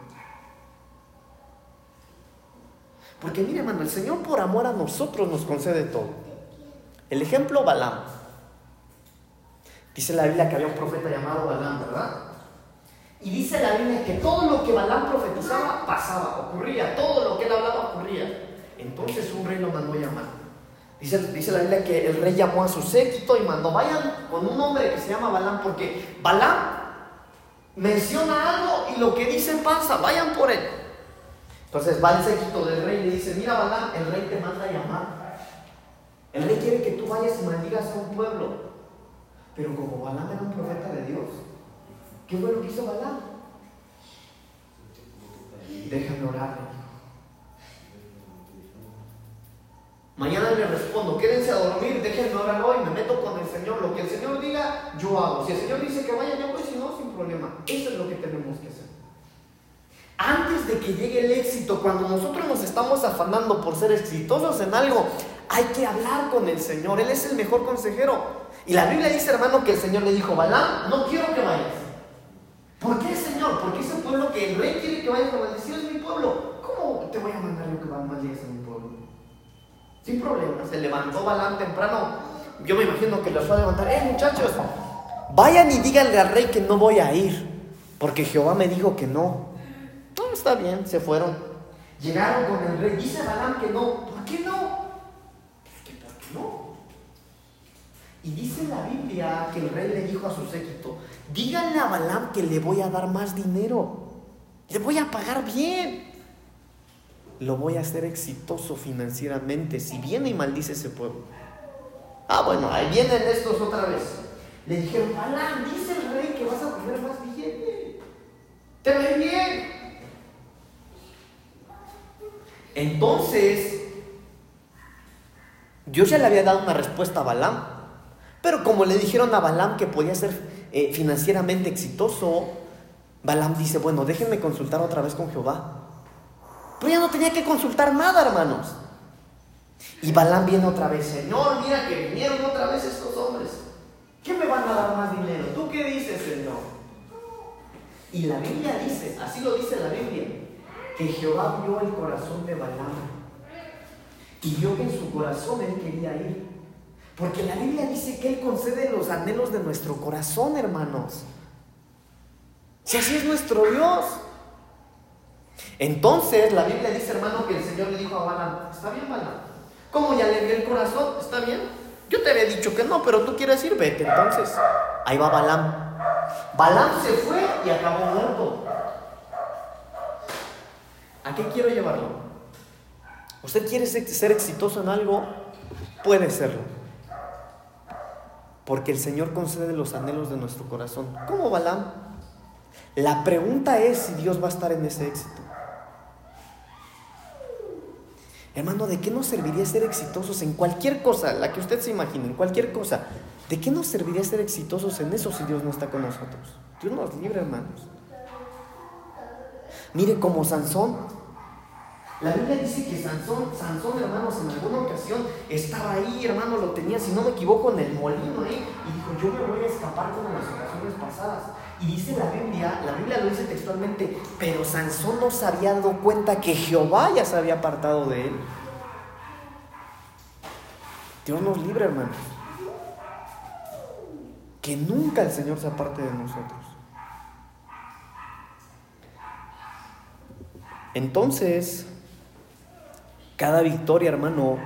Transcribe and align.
Porque 3.21 3.43
mire, 3.43 3.61
hermano, 3.61 3.83
el 3.83 3.91
Señor 3.91 4.23
por 4.23 4.41
amor 4.41 4.67
a 4.67 4.73
nosotros 4.73 5.29
nos 5.29 5.43
concede 5.43 5.85
todo. 5.85 6.09
El 7.11 7.23
ejemplo, 7.23 7.65
Balaam. 7.65 8.01
Dice 9.95 10.15
la 10.15 10.25
Biblia 10.25 10.49
que 10.49 10.55
había 10.55 10.69
un 10.69 10.75
profeta 10.75 11.11
llamado 11.11 11.47
Balaam, 11.47 11.81
¿verdad? 11.81 12.11
Y 13.21 13.31
dice 13.31 13.61
la 13.61 13.77
Biblia 13.77 14.05
que 14.05 14.15
todo 14.15 14.51
lo 14.51 14.65
que 14.65 14.73
Balaam 14.73 15.11
profetizaba 15.11 15.85
pasaba, 15.85 16.49
ocurría, 16.49 16.97
todo 16.97 17.29
lo 17.29 17.39
que 17.39 17.47
él 17.47 17.53
hablaba 17.53 17.91
ocurría. 17.91 18.49
Entonces 18.79 19.31
un 19.35 19.47
rey 19.47 19.59
lo 19.59 19.69
mandó 19.69 19.95
llamar. 19.95 20.25
Dice, 21.01 21.53
la 21.53 21.61
Biblia 21.61 21.85
que 21.85 22.09
el 22.09 22.21
rey 22.21 22.35
llamó 22.35 22.63
a 22.63 22.69
su 22.69 22.83
séquito 22.83 23.37
y 23.37 23.41
mandó, 23.41 23.73
vayan 23.73 24.29
con 24.31 24.47
un 24.47 24.61
hombre 24.61 24.93
que 24.93 25.01
se 25.01 25.11
llama 25.11 25.31
Balaam, 25.31 25.63
porque 25.63 26.19
Balaam 26.23 26.59
menciona 27.77 28.57
algo 28.57 28.87
y 28.95 29.01
lo 29.01 29.15
que 29.15 29.27
dice 29.27 29.57
pasa, 29.65 29.97
vayan 29.97 30.35
por 30.35 30.51
él. 30.51 30.61
Entonces 31.73 32.03
va 32.03 32.19
el 32.19 32.25
séquito 32.25 32.65
del 32.65 32.83
rey 32.83 32.99
y 32.99 33.03
le 33.05 33.11
dice, 33.15 33.37
mira 33.37 33.55
Balaam, 33.55 33.95
el 33.95 34.07
rey 34.11 34.27
te 34.29 34.41
manda 34.41 34.65
a 34.65 34.73
llamar. 34.73 35.39
El 36.33 36.43
rey 36.43 36.57
quiere 36.57 36.83
que 36.83 36.91
tú 36.93 37.07
vayas 37.07 37.41
y 37.41 37.47
maldigas 37.47 37.87
a 37.93 38.01
un 38.01 38.17
pueblo. 38.17 38.49
Pero 39.55 39.77
como 39.77 40.05
Balaam 40.05 40.33
era 40.33 40.43
un 40.43 40.53
profeta 40.53 40.89
de 40.89 41.05
Dios, 41.05 41.29
¿qué 42.27 42.39
fue 42.39 42.51
lo 42.51 42.61
que 42.61 42.67
hizo 42.67 42.87
Balaam? 42.87 43.21
Déjame 45.89 46.29
orar. 46.29 46.59
Mañana 50.17 50.51
le 50.51 50.67
respondo, 50.67 51.19
quédense 51.19 51.53
a 51.53 51.55
dormir, 51.55 52.03
déjenme 52.03 52.35
orar 52.35 52.63
hoy, 52.65 52.79
me 52.85 52.91
meto 52.91 53.23
con 53.23 53.39
el 53.39 53.47
Señor. 53.47 53.81
Lo 53.81 53.95
que 53.95 54.01
el 54.03 54.09
Señor 54.09 54.41
diga, 54.41 54.93
yo 54.99 55.17
hago. 55.17 55.47
Si 55.47 55.53
el 55.53 55.61
Señor 55.61 55.81
dice 55.81 56.05
que 56.05 56.13
vaya, 56.13 56.37
yo 56.37 56.49
voy, 56.49 56.63
si 56.63 56.77
no, 56.77 56.97
sin 56.97 57.13
problema. 57.13 57.59
Eso 57.65 57.91
es 57.91 57.97
lo 57.97 58.09
que 58.09 58.17
tenemos 58.17 58.59
que 58.59 58.67
hacer. 58.67 58.80
Antes 60.23 60.67
de 60.67 60.79
que 60.79 60.93
llegue 60.93 61.25
el 61.25 61.31
éxito, 61.31 61.81
cuando 61.81 62.07
nosotros 62.07 62.47
nos 62.47 62.63
estamos 62.63 63.03
afanando 63.05 63.63
por 63.63 63.75
ser 63.75 63.91
exitosos 63.93 64.61
en 64.61 64.75
algo, 64.75 65.07
hay 65.49 65.65
que 65.75 65.87
hablar 65.87 66.29
con 66.31 66.47
el 66.47 66.61
Señor. 66.61 67.01
Él 67.01 67.09
es 67.09 67.25
el 67.25 67.37
mejor 67.39 67.65
consejero. 67.65 68.23
Y 68.67 68.75
la 68.75 68.85
Biblia 68.85 69.09
dice, 69.09 69.31
hermano, 69.31 69.65
que 69.65 69.73
el 69.73 69.79
Señor 69.79 70.03
le 70.03 70.13
dijo, 70.13 70.37
Balaam, 70.37 70.91
no 70.91 71.07
quiero 71.07 71.35
que 71.35 71.41
vayas. 71.41 71.73
¿Por 72.79 72.99
qué, 72.99 73.17
Señor? 73.17 73.61
Porque 73.63 73.81
ese 73.81 73.95
pueblo 73.95 74.31
que 74.31 74.53
el 74.53 74.59
rey 74.59 74.75
quiere 74.83 75.01
que 75.01 75.09
vayas 75.09 75.33
a 75.33 75.39
maldecir 75.39 75.75
es 75.77 75.91
mi 75.91 76.01
pueblo. 76.01 76.61
¿Cómo 76.61 77.09
te 77.11 77.19
voy 77.19 77.33
a 77.33 77.41
mandar 77.41 77.71
yo 77.71 77.81
que 77.81 77.87
maldigas 77.87 78.45
a 78.45 78.53
mi 78.53 78.63
pueblo? 78.63 78.91
Sin 80.05 80.21
problema. 80.21 80.67
Se 80.69 80.83
levantó 80.83 81.25
Balaam 81.25 81.57
temprano. 81.57 82.09
Yo 82.67 82.77
me 82.77 82.83
imagino 82.83 83.23
que 83.23 83.31
lo 83.31 83.41
fue 83.41 83.57
a 83.57 83.61
levantar. 83.61 83.89
¡Eh, 83.91 84.11
muchachos! 84.13 84.53
Vayan 85.35 85.73
y 85.73 85.79
díganle 85.79 86.21
al 86.21 86.29
rey 86.29 86.51
que 86.53 86.61
no 86.61 86.77
voy 86.77 86.99
a 86.99 87.11
ir. 87.15 87.49
Porque 87.99 88.27
Jehová 88.27 88.55
me 88.55 88.69
dijo 88.69 88.95
que 88.97 89.07
no. 89.07 89.50
No, 90.21 90.35
está 90.35 90.55
bien, 90.55 90.87
se 90.87 91.01
fueron. 91.01 91.35
Llegaron 92.01 92.45
con 92.57 92.71
el 92.71 92.79
rey. 92.79 92.97
Dice 92.97 93.23
Balaam 93.23 93.59
que 93.59 93.69
no. 93.69 94.07
¿Por 94.07 94.25
qué 94.25 94.41
no? 94.41 94.91
Es 95.65 95.83
que 95.83 95.95
¿por 95.95 96.13
qué 96.13 96.27
no? 96.35 96.71
Y 98.23 98.33
dice 98.33 98.65
la 98.65 98.83
Biblia 98.83 99.49
que 99.53 99.61
el 99.61 99.71
rey 99.71 99.89
le 99.89 100.03
dijo 100.03 100.27
a 100.27 100.35
su 100.35 100.47
séquito, 100.47 100.99
díganle 101.33 101.79
a 101.79 101.87
Balaam 101.87 102.33
que 102.33 102.43
le 102.43 102.59
voy 102.59 102.83
a 102.83 102.91
dar 102.91 103.07
más 103.07 103.35
dinero, 103.35 104.11
le 104.69 104.79
voy 104.79 104.99
a 104.99 105.11
pagar 105.11 105.43
bien, 105.43 106.13
lo 107.39 107.57
voy 107.57 107.79
a 107.79 107.81
hacer 107.81 108.05
exitoso 108.05 108.77
financieramente 108.77 109.81
si 109.81 109.97
viene 109.99 110.29
y 110.29 110.35
maldice 110.35 110.73
ese 110.73 110.91
pueblo. 110.91 111.23
Ah, 112.29 112.43
bueno, 112.43 112.71
ahí 112.71 112.91
vienen 112.91 113.23
estos 113.23 113.59
otra 113.59 113.87
vez. 113.87 114.03
Le 114.67 114.83
dijeron, 114.83 115.17
Balaam, 115.17 115.65
dice 115.65 115.93
el 115.93 116.13
rey 116.13 116.35
que 116.37 116.45
vas 116.45 116.63
a 116.63 116.77
tener 116.77 117.01
más 117.01 117.25
billete. 117.25 118.01
Te 118.83 118.99
ve 118.99 119.15
bien. 119.17 119.70
Entonces, 122.81 123.79
Dios 125.85 126.09
ya 126.09 126.17
le 126.17 126.27
había 126.27 126.43
dado 126.43 126.61
una 126.61 126.73
respuesta 126.73 127.21
a 127.21 127.25
Balaam. 127.25 127.65
Pero 128.41 128.65
como 128.65 128.87
le 128.87 128.97
dijeron 128.97 129.35
a 129.35 129.41
Balaam 129.41 129.77
que 129.77 129.87
podía 129.87 130.15
ser 130.15 130.31
eh, 130.73 130.91
financieramente 130.95 131.69
exitoso, 131.69 132.49
Balaam 133.23 133.55
dice, 133.59 133.77
bueno, 133.79 134.07
déjenme 134.07 134.41
consultar 134.41 134.81
otra 134.81 135.03
vez 135.03 135.15
con 135.15 135.31
Jehová. 135.31 135.77
Pero 136.81 136.91
ya 136.91 137.01
no 137.01 137.11
tenía 137.11 137.31
que 137.31 137.45
consultar 137.45 137.93
nada, 137.93 138.27
hermanos. 138.27 138.69
Y 140.01 140.13
Balaam 140.13 140.47
viene 140.47 140.67
otra 140.67 140.89
vez, 140.89 141.05
Señor, 141.05 141.61
mira 141.63 141.87
que 141.87 142.09
vinieron 142.09 142.43
otra 142.43 142.69
vez 142.69 142.85
estos 142.85 143.15
hombres. 143.15 143.51
¿Qué 144.25 144.33
me 144.33 144.47
van 144.47 144.67
a 144.67 144.75
dar 144.75 144.97
más 144.97 145.21
dinero? 145.21 145.45
¿Tú 145.55 145.69
qué 145.71 145.85
dices, 145.85 146.23
Señor? 146.23 146.61
Y 148.13 148.23
la 148.23 148.39
Biblia 148.39 148.79
dice, 148.83 149.19
así 149.23 149.41
lo 149.41 149.55
dice 149.57 149.77
la 149.81 149.91
Biblia, 149.91 150.25
que 151.01 151.13
Jehová 151.15 151.63
vio 151.65 151.81
el 151.81 151.95
corazón 151.95 152.45
de 152.45 152.55
Balaam 152.55 152.93
y 154.43 154.55
vio 154.57 154.77
que 154.77 154.83
en 154.83 154.91
su 154.91 155.11
corazón 155.11 155.63
él 155.63 155.81
quería 155.81 156.15
ir. 156.15 156.47
Porque 157.17 157.43
la 157.43 157.55
Biblia 157.55 157.87
dice 157.87 158.19
que 158.19 158.35
Él 158.35 158.41
concede 158.41 158.91
los 158.91 159.09
anhelos 159.09 159.53
de 159.53 159.61
nuestro 159.61 159.97
corazón, 159.97 160.57
hermanos. 160.59 161.25
Si 162.85 162.99
así 162.99 163.17
es 163.17 163.25
nuestro 163.25 163.71
Dios. 163.71 164.05
Entonces 165.79 166.53
la 166.53 166.65
Biblia 166.65 166.91
dice, 166.91 167.13
hermano, 167.13 167.47
que 167.47 167.57
el 167.57 167.65
Señor 167.65 167.89
le 167.89 167.99
dijo 167.99 168.17
a 168.17 168.25
Balaam, 168.25 168.71
está 168.71 168.91
bien, 168.91 169.09
Balaam. 169.09 169.41
¿Cómo 169.91 170.19
ya 170.19 170.27
le 170.27 170.47
dio 170.47 170.57
el 170.57 170.65
corazón? 170.65 171.15
¿Está 171.19 171.41
bien? 171.41 171.61
Yo 172.11 172.23
te 172.23 172.31
había 172.31 172.45
dicho 172.45 172.75
que 172.75 172.85
no, 172.85 173.03
pero 173.03 173.21
tú 173.23 173.37
quieres 173.37 173.63
ir, 173.65 173.77
vete. 173.77 174.07
Entonces, 174.07 174.55
ahí 175.07 175.17
va 175.17 175.31
Balaam. 175.31 175.97
Balaam 176.57 176.91
se 177.03 177.13
fue 177.13 177.43
y 177.65 177.71
acabó 177.71 178.05
muerto. 178.07 178.70
¿A 181.31 181.35
qué 181.37 181.47
quiero 181.49 181.69
llevarlo? 181.69 182.09
¿Usted 183.45 183.69
quiere 183.69 183.87
ser 183.87 184.33
exitoso 184.33 184.83
en 184.83 184.89
algo? 184.89 185.25
Puede 186.03 186.29
serlo. 186.29 186.61
Porque 188.65 188.91
el 188.91 188.99
Señor 188.99 189.33
concede 189.33 189.73
los 189.73 189.95
anhelos 189.95 190.29
de 190.29 190.37
nuestro 190.37 190.69
corazón. 190.69 191.07
¿Cómo 191.29 191.49
Balaam? 191.49 191.93
La 192.97 193.23
pregunta 193.23 193.79
es 193.79 193.99
si 193.99 194.15
Dios 194.15 194.43
va 194.43 194.47
a 194.47 194.51
estar 194.51 194.73
en 194.73 194.85
ese 194.85 195.07
éxito. 195.07 195.41
Hermano, 198.57 198.89
¿de 198.89 199.01
qué 199.01 199.13
nos 199.13 199.27
serviría 199.27 199.65
ser 199.65 199.85
exitosos 199.85 200.43
en 200.43 200.55
cualquier 200.55 201.01
cosa, 201.01 201.33
la 201.33 201.53
que 201.53 201.61
usted 201.61 201.81
se 201.81 201.93
imagine, 201.93 202.27
en 202.27 202.35
cualquier 202.35 202.73
cosa? 202.73 203.05
¿De 203.49 203.61
qué 203.61 203.71
nos 203.71 203.87
serviría 203.87 204.25
ser 204.25 204.41
exitosos 204.41 204.99
en 204.99 205.13
eso 205.13 205.31
si 205.31 205.45
Dios 205.45 205.63
no 205.63 205.71
está 205.71 205.91
con 205.91 206.03
nosotros? 206.03 206.57
Dios 206.83 206.93
nos 206.93 207.15
libre, 207.15 207.41
hermanos. 207.41 207.83
Mire, 209.95 210.19
como 210.19 210.45
Sansón, 210.45 211.20
la 212.21 212.33
Biblia 212.33 212.57
dice 212.57 212.85
que 212.87 213.03
Sansón, 213.03 213.51
Sansón, 213.59 213.99
hermanos, 213.99 214.35
en 214.43 214.51
alguna 214.51 214.81
ocasión 214.81 215.27
estaba 215.49 215.93
ahí, 215.93 216.27
hermano, 216.27 216.59
lo 216.59 216.71
tenía, 216.73 216.99
si 216.99 217.13
no 217.13 217.23
me 217.23 217.31
equivoco, 217.31 217.73
en 217.73 217.79
el 217.79 217.95
molino 217.95 218.43
ahí, 218.45 218.63
y 218.87 218.93
dijo, 218.93 219.23
yo 219.23 219.33
me 219.33 219.53
voy 219.55 219.65
a 219.65 219.69
escapar 219.69 220.11
como 220.13 220.29
en 220.29 220.35
las 220.35 220.45
ocasiones 220.45 220.95
pasadas. 221.01 221.45
Y 221.81 221.87
dice 221.87 222.15
la 222.19 222.31
Biblia, 222.31 222.83
la 222.85 222.93
Biblia 222.93 223.19
lo 223.25 223.31
dice 223.31 223.45
textualmente, 223.45 224.19
pero 224.39 224.67
Sansón 224.67 225.19
no 225.19 225.31
se 225.31 225.47
había 225.47 225.73
dado 225.73 225.93
cuenta 226.01 226.43
que 226.43 226.55
Jehová 226.55 227.11
ya 227.15 227.25
se 227.25 227.37
había 227.37 227.55
apartado 227.55 228.05
de 228.05 228.29
él. 228.29 228.35
Dios 231.25 231.41
nos 231.41 231.57
libre, 231.57 231.87
hermanos. 231.87 232.17
Que 234.61 234.77
nunca 234.77 235.23
el 235.23 235.31
Señor 235.31 235.59
se 235.59 235.69
aparte 235.69 236.03
de 236.03 236.13
nosotros. 236.13 236.61
Entonces, 240.93 241.87
cada 243.41 243.63
victoria, 243.63 244.11
hermano, 244.11 244.59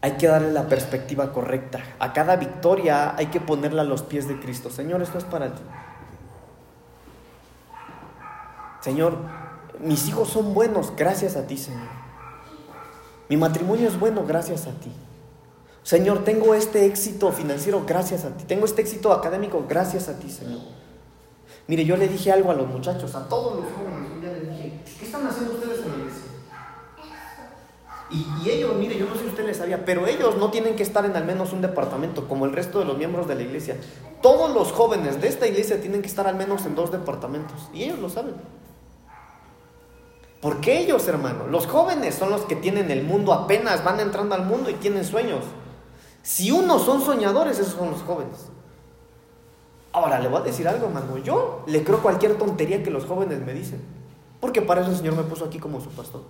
hay 0.00 0.16
que 0.16 0.26
darle 0.26 0.50
la 0.50 0.68
perspectiva 0.68 1.32
correcta. 1.32 1.78
A 2.00 2.12
cada 2.12 2.34
victoria 2.34 3.14
hay 3.16 3.26
que 3.26 3.40
ponerla 3.40 3.82
a 3.82 3.84
los 3.84 4.02
pies 4.02 4.26
de 4.26 4.40
Cristo. 4.40 4.70
Señor, 4.70 5.02
esto 5.02 5.18
es 5.18 5.24
para 5.24 5.54
ti. 5.54 5.62
Señor, 8.80 9.18
mis 9.78 10.08
hijos 10.08 10.30
son 10.30 10.52
buenos 10.52 10.96
gracias 10.96 11.36
a 11.36 11.46
ti, 11.46 11.56
Señor. 11.56 11.86
Mi 13.28 13.36
matrimonio 13.36 13.86
es 13.86 14.00
bueno 14.00 14.24
gracias 14.26 14.66
a 14.66 14.72
ti. 14.72 14.90
Señor, 15.84 16.24
tengo 16.24 16.54
este 16.54 16.86
éxito 16.86 17.30
financiero 17.30 17.84
gracias 17.86 18.24
a 18.24 18.30
ti. 18.30 18.46
Tengo 18.48 18.64
este 18.64 18.82
éxito 18.82 19.12
académico 19.12 19.64
gracias 19.68 20.08
a 20.08 20.18
ti, 20.18 20.28
Señor. 20.28 20.62
Mire, 21.68 21.84
yo 21.84 21.96
le 21.96 22.08
dije 22.08 22.32
algo 22.32 22.50
a 22.50 22.54
los 22.54 22.66
muchachos, 22.66 23.14
a 23.14 23.28
todos 23.28 23.62
los 23.62 23.72
jóvenes, 23.74 24.10
un 24.10 24.20
les 24.22 24.56
dije, 24.56 24.80
¿qué 24.98 25.06
están 25.06 25.24
haciendo 25.24 25.54
ustedes 25.54 25.84
en 25.84 25.88
la 25.92 25.98
iglesia? 25.98 26.28
Y, 28.10 28.48
ellos, 28.48 28.74
mire, 28.76 28.96
yo 28.96 29.06
no 29.06 29.14
sé 29.14 29.22
si 29.22 29.26
usted 29.26 29.44
les 29.44 29.58
sabía, 29.58 29.84
pero 29.84 30.06
ellos 30.06 30.36
no 30.38 30.50
tienen 30.50 30.76
que 30.76 30.82
estar 30.82 31.04
en 31.04 31.14
al 31.14 31.26
menos 31.26 31.52
un 31.52 31.60
departamento 31.60 32.26
como 32.26 32.46
el 32.46 32.52
resto 32.52 32.78
de 32.78 32.86
los 32.86 32.96
miembros 32.96 33.28
de 33.28 33.34
la 33.34 33.42
iglesia. 33.42 33.76
Todos 34.22 34.50
los 34.54 34.72
jóvenes 34.72 35.20
de 35.20 35.28
esta 35.28 35.46
iglesia 35.46 35.80
tienen 35.80 36.00
que 36.00 36.08
estar 36.08 36.26
al 36.26 36.36
menos 36.36 36.64
en 36.64 36.74
dos 36.74 36.90
departamentos. 36.90 37.68
Y 37.74 37.82
ellos 37.82 37.98
lo 37.98 38.08
saben. 38.08 38.34
Porque 40.40 40.78
ellos, 40.78 41.06
hermano, 41.08 41.48
los 41.48 41.66
jóvenes 41.66 42.14
son 42.14 42.30
los 42.30 42.42
que 42.42 42.56
tienen 42.56 42.90
el 42.90 43.04
mundo 43.04 43.32
apenas, 43.32 43.84
van 43.84 44.00
entrando 44.00 44.34
al 44.34 44.46
mundo 44.46 44.70
y 44.70 44.74
tienen 44.74 45.04
sueños. 45.04 45.44
Si 46.22 46.50
unos 46.50 46.82
son 46.82 47.02
soñadores, 47.02 47.58
esos 47.58 47.74
son 47.74 47.90
los 47.90 48.02
jóvenes. 48.02 48.46
Ahora 49.92 50.20
le 50.20 50.28
voy 50.28 50.40
a 50.40 50.44
decir 50.44 50.66
algo, 50.68 50.86
hermano. 50.86 51.18
Yo 51.18 51.64
le 51.66 51.82
creo 51.82 52.00
cualquier 52.00 52.38
tontería 52.38 52.82
que 52.82 52.90
los 52.90 53.04
jóvenes 53.04 53.40
me 53.44 53.52
dicen. 53.52 53.82
Porque 54.40 54.62
para 54.62 54.82
eso 54.82 54.90
el 54.90 54.96
Señor 54.96 55.16
me 55.16 55.24
puso 55.24 55.44
aquí 55.44 55.58
como 55.58 55.80
su 55.80 55.90
pastor. 55.90 56.22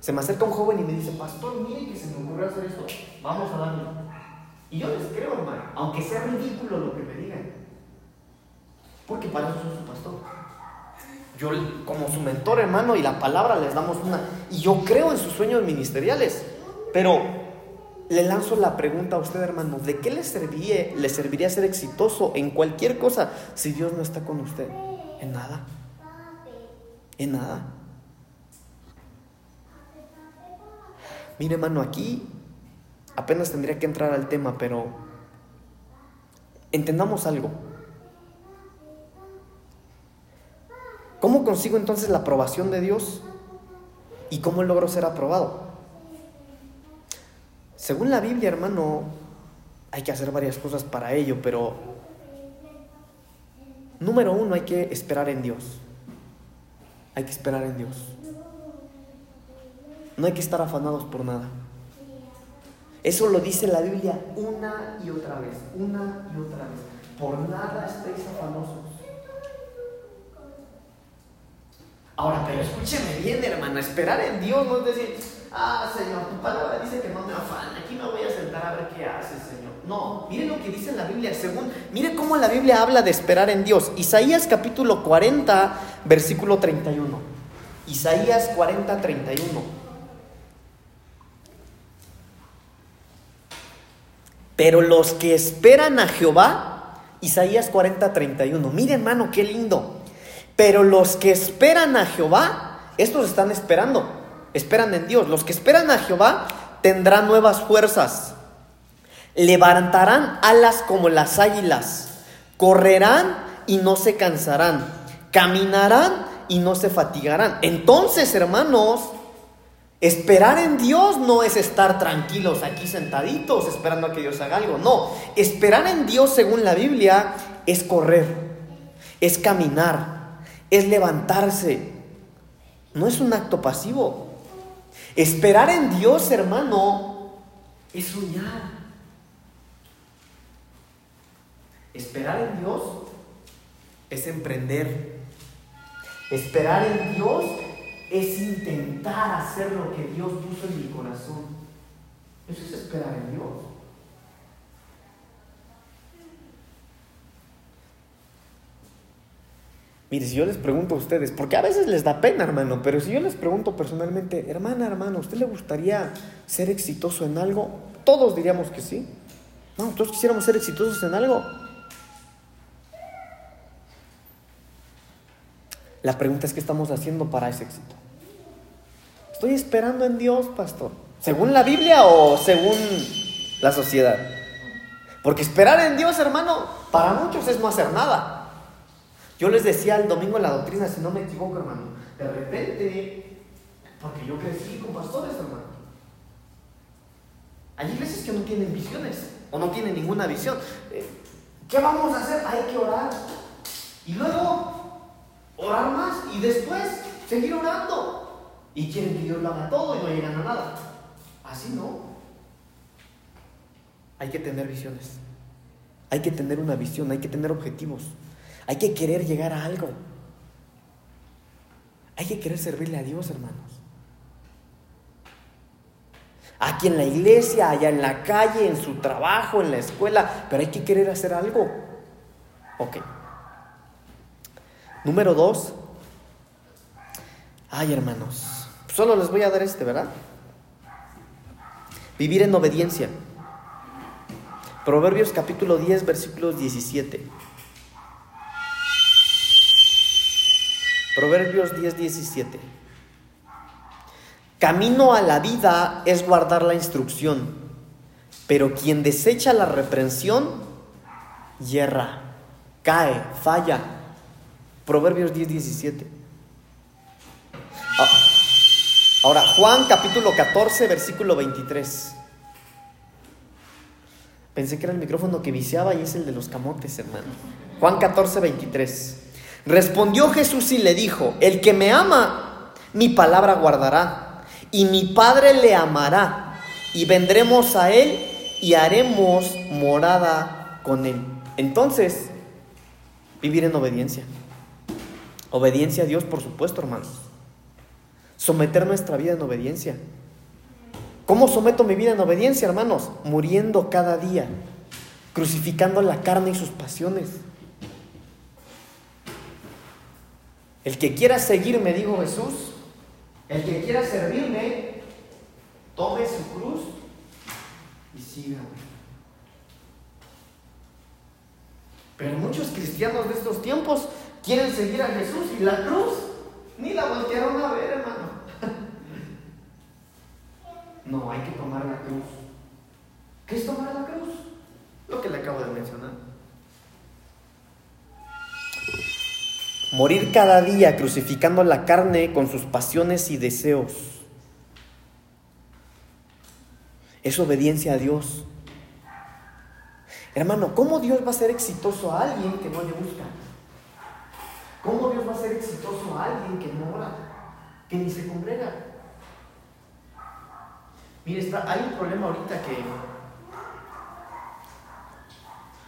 Se 0.00 0.12
me 0.12 0.20
acerca 0.20 0.44
un 0.44 0.50
joven 0.50 0.80
y 0.80 0.82
me 0.82 0.94
dice, 0.94 1.12
pastor, 1.12 1.60
mire 1.68 1.92
que 1.92 1.96
se 1.96 2.06
me 2.06 2.24
ocurrió 2.24 2.48
hacer 2.48 2.64
esto, 2.64 2.86
vamos 3.22 3.52
a 3.52 3.58
darle. 3.58 3.82
Y 4.70 4.78
yo 4.78 4.88
les 4.88 5.06
creo, 5.08 5.34
hermano, 5.34 5.62
aunque 5.74 6.00
sea 6.00 6.24
ridículo 6.24 6.78
lo 6.78 6.94
que 6.96 7.02
me 7.02 7.14
digan. 7.14 7.50
Porque 9.06 9.28
para 9.28 9.48
eso 9.48 9.58
soy 9.62 9.76
su 9.76 9.84
pastor. 9.84 10.14
Yo, 11.36 11.50
como 11.84 12.08
su 12.08 12.20
mentor, 12.20 12.60
hermano, 12.60 12.96
y 12.96 13.02
la 13.02 13.18
palabra 13.18 13.58
les 13.58 13.74
damos 13.74 13.96
una. 14.04 14.20
Y 14.50 14.58
yo 14.58 14.82
creo 14.84 15.10
en 15.10 15.18
sus 15.18 15.32
sueños 15.32 15.62
ministeriales. 15.64 16.44
Pero 16.92 17.20
le 18.08 18.22
lanzo 18.22 18.56
la 18.56 18.76
pregunta 18.76 19.16
a 19.16 19.18
usted, 19.18 19.40
hermano: 19.40 19.78
¿de 19.78 19.98
qué 19.98 20.10
le 20.10 20.22
serviría, 20.22 20.94
le 20.94 21.08
serviría 21.08 21.50
ser 21.50 21.64
exitoso 21.64 22.32
en 22.36 22.50
cualquier 22.50 22.98
cosa 22.98 23.32
si 23.54 23.72
Dios 23.72 23.92
no 23.92 24.02
está 24.02 24.20
con 24.20 24.40
usted? 24.40 24.68
En 25.20 25.32
nada. 25.32 25.64
En 27.18 27.32
nada. 27.32 27.79
Mire, 31.40 31.54
hermano, 31.54 31.80
aquí 31.80 32.22
apenas 33.16 33.50
tendría 33.50 33.78
que 33.78 33.86
entrar 33.86 34.12
al 34.12 34.28
tema, 34.28 34.58
pero 34.58 34.88
entendamos 36.70 37.26
algo. 37.26 37.50
¿Cómo 41.18 41.42
consigo 41.42 41.78
entonces 41.78 42.10
la 42.10 42.18
aprobación 42.18 42.70
de 42.70 42.82
Dios? 42.82 43.22
¿Y 44.28 44.40
cómo 44.40 44.62
logro 44.64 44.86
ser 44.86 45.06
aprobado? 45.06 45.62
Según 47.74 48.10
la 48.10 48.20
Biblia, 48.20 48.50
hermano, 48.50 49.04
hay 49.92 50.02
que 50.02 50.12
hacer 50.12 50.32
varias 50.32 50.58
cosas 50.58 50.84
para 50.84 51.14
ello, 51.14 51.38
pero 51.40 51.72
número 53.98 54.34
uno, 54.34 54.56
hay 54.56 54.60
que 54.60 54.92
esperar 54.92 55.30
en 55.30 55.40
Dios. 55.40 55.78
Hay 57.14 57.24
que 57.24 57.30
esperar 57.30 57.62
en 57.62 57.78
Dios. 57.78 57.96
No 60.20 60.26
hay 60.26 60.34
que 60.34 60.40
estar 60.40 60.60
afanados 60.60 61.04
por 61.04 61.24
nada. 61.24 61.48
Eso 63.02 63.30
lo 63.30 63.40
dice 63.40 63.66
la 63.66 63.80
Biblia 63.80 64.20
una 64.36 64.98
y 65.02 65.08
otra 65.08 65.40
vez, 65.40 65.56
una 65.74 66.28
y 66.36 66.38
otra 66.38 66.58
vez. 66.58 66.78
Por 67.18 67.38
nada 67.48 67.86
estéis 67.86 68.26
afanosos. 68.28 68.84
Ahora, 72.16 72.44
pero 72.46 72.60
escúcheme 72.60 73.16
bien, 73.22 73.42
hermana, 73.42 73.80
esperar 73.80 74.20
en 74.20 74.42
Dios 74.42 74.66
no 74.66 74.76
es 74.80 74.84
decir, 74.84 75.16
ah, 75.52 75.90
Señor, 75.96 76.26
tu 76.26 76.36
palabra 76.42 76.80
dice 76.84 77.00
que 77.00 77.08
no 77.08 77.26
me 77.26 77.32
afana, 77.32 77.78
aquí 77.82 77.94
me 77.94 78.04
voy 78.04 78.20
a 78.22 78.30
sentar 78.30 78.66
a 78.66 78.72
ver 78.72 78.90
qué 78.94 79.06
hace, 79.06 79.36
Señor. 79.36 79.72
No, 79.88 80.26
mire 80.28 80.44
lo 80.48 80.62
que 80.62 80.68
dice 80.68 80.92
la 80.92 81.04
Biblia, 81.04 81.32
según, 81.32 81.72
mire 81.94 82.14
cómo 82.14 82.36
la 82.36 82.48
Biblia 82.48 82.82
habla 82.82 83.00
de 83.00 83.10
esperar 83.10 83.48
en 83.48 83.64
Dios. 83.64 83.90
Isaías 83.96 84.46
capítulo 84.46 85.02
40, 85.02 85.72
versículo 86.04 86.58
31. 86.58 87.18
Isaías 87.86 88.50
40, 88.54 89.00
31. 89.00 89.79
Pero 94.60 94.82
los 94.82 95.12
que 95.12 95.34
esperan 95.34 95.98
a 95.98 96.06
Jehová, 96.06 96.92
Isaías 97.22 97.70
40, 97.70 98.12
31. 98.12 98.68
Mire, 98.68 98.92
hermano, 98.92 99.30
qué 99.32 99.42
lindo. 99.42 100.02
Pero 100.54 100.82
los 100.82 101.16
que 101.16 101.30
esperan 101.30 101.96
a 101.96 102.04
Jehová, 102.04 102.92
estos 102.98 103.24
están 103.24 103.50
esperando, 103.50 104.06
esperan 104.52 104.92
en 104.92 105.08
Dios. 105.08 105.30
Los 105.30 105.44
que 105.44 105.52
esperan 105.52 105.90
a 105.90 105.96
Jehová 105.96 106.46
tendrán 106.82 107.26
nuevas 107.26 107.62
fuerzas, 107.62 108.34
levantarán 109.34 110.38
alas 110.42 110.84
como 110.86 111.08
las 111.08 111.38
águilas, 111.38 112.18
correrán 112.58 113.38
y 113.66 113.78
no 113.78 113.96
se 113.96 114.16
cansarán, 114.16 114.84
caminarán 115.32 116.26
y 116.48 116.58
no 116.58 116.74
se 116.74 116.90
fatigarán. 116.90 117.60
Entonces, 117.62 118.34
hermanos, 118.34 119.08
Esperar 120.00 120.58
en 120.58 120.78
Dios 120.78 121.18
no 121.18 121.42
es 121.42 121.56
estar 121.56 121.98
tranquilos 121.98 122.62
aquí 122.62 122.86
sentaditos 122.86 123.68
esperando 123.68 124.06
a 124.06 124.12
que 124.12 124.22
Dios 124.22 124.40
haga 124.40 124.56
algo. 124.56 124.78
No, 124.78 125.10
esperar 125.36 125.86
en 125.86 126.06
Dios 126.06 126.34
según 126.34 126.64
la 126.64 126.74
Biblia 126.74 127.34
es 127.66 127.82
correr, 127.82 128.26
es 129.20 129.36
caminar, 129.36 130.40
es 130.70 130.88
levantarse. 130.88 131.92
No 132.94 133.06
es 133.06 133.20
un 133.20 133.32
acto 133.34 133.60
pasivo. 133.60 134.28
Esperar 135.16 135.68
en 135.68 135.98
Dios, 135.98 136.30
hermano, 136.30 137.34
es 137.92 138.06
soñar. 138.06 138.80
Esperar 141.92 142.40
en 142.40 142.60
Dios 142.60 142.82
es 144.08 144.26
emprender. 144.26 145.20
Esperar 146.30 146.86
en 146.86 147.14
Dios 147.16 147.44
es 148.10 148.40
intentar 148.40 149.40
hacer 149.40 149.72
lo 149.72 149.94
que 149.94 150.08
Dios 150.14 150.32
puso 150.32 150.66
en 150.68 150.78
mi 150.78 150.88
corazón. 150.92 151.46
Eso 152.48 152.62
es 152.64 152.72
esperar 152.72 153.14
en 153.14 153.36
Dios. 153.36 153.70
Mire, 160.10 160.26
si 160.26 160.34
yo 160.34 160.44
les 160.44 160.56
pregunto 160.56 160.96
a 160.96 160.98
ustedes, 160.98 161.30
porque 161.30 161.56
a 161.56 161.62
veces 161.62 161.86
les 161.86 162.02
da 162.02 162.20
pena, 162.20 162.42
hermano, 162.42 162.82
pero 162.82 163.00
si 163.00 163.12
yo 163.12 163.20
les 163.20 163.36
pregunto 163.36 163.76
personalmente, 163.76 164.50
hermana, 164.50 164.88
hermano, 164.88 165.18
¿a 165.18 165.20
usted 165.20 165.36
le 165.36 165.44
gustaría 165.44 166.12
ser 166.46 166.68
exitoso 166.68 167.24
en 167.24 167.38
algo? 167.38 167.70
Todos 168.02 168.34
diríamos 168.34 168.72
que 168.72 168.80
sí. 168.80 169.06
No, 169.78 169.90
todos 169.90 170.10
quisiéramos 170.10 170.44
ser 170.44 170.56
exitosos 170.56 171.00
en 171.04 171.14
algo. 171.14 171.44
La 176.02 176.16
pregunta 176.16 176.46
es, 176.46 176.54
¿qué 176.54 176.60
estamos 176.60 176.90
haciendo 176.90 177.26
para 177.26 177.48
ese 177.48 177.64
éxito? 177.64 177.94
Estoy 179.32 179.54
esperando 179.54 180.04
en 180.04 180.18
Dios, 180.18 180.46
pastor. 180.56 180.90
¿Según 181.20 181.52
la 181.52 181.62
Biblia 181.62 182.04
o 182.04 182.38
según 182.38 182.76
la 183.60 183.72
sociedad? 183.72 184.16
Porque 185.22 185.42
esperar 185.42 185.80
en 185.80 185.96
Dios, 185.98 186.18
hermano, 186.18 186.66
para 186.90 187.12
muchos 187.12 187.46
es 187.48 187.60
no 187.60 187.68
hacer 187.68 187.92
nada. 187.92 188.48
Yo 189.38 189.48
les 189.48 189.64
decía 189.64 189.96
el 189.96 190.08
domingo 190.08 190.36
en 190.36 190.42
la 190.42 190.50
doctrina, 190.50 190.88
si 190.88 191.00
no 191.00 191.10
me 191.10 191.22
equivoco, 191.22 191.58
hermano, 191.58 191.82
de 192.18 192.30
repente, 192.30 193.38
porque 194.00 194.26
yo 194.26 194.38
crecí 194.38 194.78
con 194.78 194.94
pastores, 194.94 195.34
hermano. 195.34 195.70
Hay 197.76 197.92
iglesias 197.92 198.24
que 198.24 198.32
no 198.32 198.40
tienen 198.42 198.72
visiones 198.72 199.30
o 199.50 199.58
no 199.58 199.70
tienen 199.70 199.94
ninguna 199.94 200.26
visión. 200.26 200.58
Eh, 200.90 201.08
¿Qué 201.68 201.78
vamos 201.78 202.14
a 202.14 202.22
hacer? 202.22 202.42
Hay 202.46 202.70
que 202.70 202.76
orar. 202.76 203.10
Y 204.06 204.12
luego 204.12 204.69
orar 205.60 205.92
más 205.92 206.34
y 206.34 206.40
después 206.40 207.02
seguir 207.28 207.54
orando. 207.54 208.18
Y 208.74 208.90
quieren 208.90 209.14
que 209.14 209.24
Dios 209.24 209.42
lo 209.42 209.52
haga 209.52 209.68
todo 209.68 209.96
y 209.96 210.02
no 210.02 210.08
llegan 210.08 210.40
a 210.40 210.44
nada. 210.44 210.74
Así 211.44 211.70
no. 211.70 212.10
Hay 214.18 214.28
que 214.28 214.38
tener 214.38 214.66
visiones. 214.68 215.18
Hay 216.10 216.20
que 216.20 216.30
tener 216.30 216.58
una 216.58 216.76
visión, 216.76 217.10
hay 217.10 217.18
que 217.18 217.28
tener 217.28 217.50
objetivos. 217.50 218.02
Hay 218.66 218.76
que 218.76 218.94
querer 218.94 219.26
llegar 219.26 219.52
a 219.52 219.64
algo. 219.64 219.88
Hay 222.16 222.26
que 222.26 222.38
querer 222.38 222.58
servirle 222.58 222.98
a 222.98 223.02
Dios, 223.02 223.30
hermanos. 223.30 223.80
Aquí 226.58 226.88
en 226.88 226.98
la 226.98 227.04
iglesia, 227.04 227.70
allá 227.70 227.88
en 227.88 228.02
la 228.02 228.22
calle, 228.22 228.68
en 228.68 228.76
su 228.76 228.96
trabajo, 228.96 229.62
en 229.62 229.70
la 229.70 229.78
escuela, 229.78 230.46
pero 230.50 230.60
hay 230.60 230.70
que 230.70 230.84
querer 230.84 231.08
hacer 231.08 231.32
algo. 231.32 231.66
Ok. 232.78 232.98
Número 235.04 235.34
dos. 235.34 235.72
Ay, 237.70 237.92
hermanos. 237.92 238.68
Solo 238.92 239.16
les 239.16 239.30
voy 239.30 239.42
a 239.42 239.50
dar 239.50 239.62
este, 239.62 239.84
¿verdad? 239.84 240.08
Vivir 242.18 242.42
en 242.42 242.54
obediencia. 242.54 243.08
Proverbios 244.84 245.30
capítulo 245.30 245.78
10, 245.78 246.04
versículos 246.04 246.58
17. 246.58 247.26
Proverbios 251.16 251.80
10, 251.80 251.96
17. 251.96 252.60
Camino 254.58 255.14
a 255.14 255.22
la 255.22 255.40
vida 255.40 256.02
es 256.04 256.26
guardar 256.26 256.62
la 256.62 256.74
instrucción, 256.74 257.54
pero 258.46 258.74
quien 258.74 259.02
desecha 259.02 259.54
la 259.54 259.64
reprensión, 259.64 260.50
yerra, 261.58 262.20
cae, 262.82 263.24
falla. 263.42 263.99
Proverbios 264.90 265.32
10, 265.32 265.46
17. 265.46 266.04
Ah, 267.96 268.08
ahora, 269.22 269.46
Juan 269.54 269.84
capítulo 269.88 270.34
14, 270.34 270.88
versículo 270.88 271.36
23. 271.36 272.12
Pensé 274.52 274.80
que 274.80 274.86
era 274.86 274.92
el 274.92 274.98
micrófono 274.98 275.42
que 275.42 275.52
viciaba 275.52 275.94
y 275.94 276.02
es 276.02 276.16
el 276.16 276.26
de 276.26 276.32
los 276.32 276.48
camotes, 276.48 276.98
hermano. 276.98 277.28
Juan 277.78 277.98
14, 277.98 278.40
23. 278.40 279.16
Respondió 279.66 280.28
Jesús 280.30 280.72
y 280.72 280.78
le 280.78 280.96
dijo, 280.96 281.34
el 281.40 281.60
que 281.60 281.72
me 281.72 281.92
ama, 281.92 282.72
mi 282.92 283.10
palabra 283.10 283.54
guardará, 283.54 284.42
y 284.72 284.86
mi 284.86 285.04
Padre 285.04 285.54
le 285.54 285.76
amará, 285.76 286.64
y 286.94 287.04
vendremos 287.04 287.76
a 287.76 287.92
él 287.92 288.18
y 288.60 288.74
haremos 288.74 289.54
morada 289.70 290.80
con 290.82 291.06
él. 291.06 291.24
Entonces, 291.56 292.24
vivir 293.40 293.62
en 293.62 293.76
obediencia. 293.76 294.24
Obediencia 295.50 296.04
a 296.04 296.06
Dios, 296.06 296.24
por 296.24 296.42
supuesto, 296.42 296.80
hermanos. 296.80 297.08
someter 298.36 298.86
nuestra 298.86 299.16
vida 299.16 299.32
en 299.32 299.42
obediencia. 299.42 299.96
¿Cómo 301.26 301.46
someto 301.46 301.84
mi 301.84 301.94
vida 301.94 302.12
en 302.12 302.20
obediencia, 302.20 302.66
hermanos? 302.66 303.10
Muriendo 303.24 303.90
cada 303.90 304.16
día, 304.16 304.48
crucificando 305.34 306.02
la 306.02 306.22
carne 306.22 306.50
y 306.50 306.54
sus 306.54 306.70
pasiones. 306.70 307.28
El 310.84 310.98
que 310.98 311.14
quiera 311.14 311.38
seguirme, 311.38 311.92
dijo 311.92 312.18
Jesús, 312.20 312.72
el 313.48 313.62
que 313.64 313.82
quiera 313.82 314.04
servirme, 314.06 315.02
tome 315.94 316.24
su 316.26 316.58
cruz 316.58 316.80
y 318.16 318.22
sígame. 318.22 318.90
Pero 322.16 322.38
muchos 322.38 322.68
cristianos 322.68 323.28
de 323.28 323.34
estos 323.34 323.60
tiempos 323.62 324.08
quieren 324.44 324.72
seguir 324.72 325.02
a 325.02 325.08
Jesús 325.08 325.46
y 325.58 325.62
la 325.62 325.84
cruz 325.84 326.14
ni 326.78 326.94
la 326.94 327.06
voltearon 327.06 327.62
a 327.62 327.72
ver, 327.72 327.90
hermano. 327.90 328.30
No, 331.04 331.30
hay 331.30 331.40
que 331.40 331.50
tomar 331.52 331.84
la 331.84 331.98
cruz. 332.00 332.24
¿Qué 333.46 333.56
es 333.56 333.66
tomar 333.66 333.94
la 333.94 334.04
cruz? 334.04 334.28
Lo 335.08 335.20
que 335.20 335.28
le 335.28 335.38
acabo 335.38 335.60
de 335.60 335.72
mencionar. 335.72 336.10
Morir 339.92 340.30
cada 340.32 340.62
día 340.62 340.96
crucificando 340.96 341.64
la 341.64 341.84
carne 341.84 342.32
con 342.32 342.48
sus 342.48 342.62
pasiones 342.62 343.28
y 343.30 343.36
deseos. 343.36 343.92
Es 347.24 347.38
obediencia 347.40 347.94
a 347.94 347.96
Dios. 347.96 348.44
Hermano, 350.34 350.74
¿cómo 350.76 351.00
Dios 351.00 351.18
va 351.26 351.30
a 351.30 351.34
ser 351.34 351.50
exitoso 351.50 352.12
a 352.12 352.22
alguien 352.22 352.52
que 352.58 352.68
no 352.70 352.82
le 352.82 352.92
busca? 352.92 353.24
¿Cómo 354.82 355.10
Dios 355.10 355.28
va 355.28 355.32
a 355.32 355.36
ser 355.36 355.52
exitoso 355.52 356.16
a 356.18 356.24
alguien 356.24 356.58
que 356.58 356.72
no 356.72 356.96
ora, 356.96 357.10
que 357.88 357.96
ni 357.96 358.10
se 358.10 358.26
congrega? 358.26 358.72
Mire, 361.24 361.40
está, 361.40 361.70
hay 361.70 361.90
un 361.92 361.98
problema 361.98 362.28
ahorita 362.28 362.62
que 362.62 362.82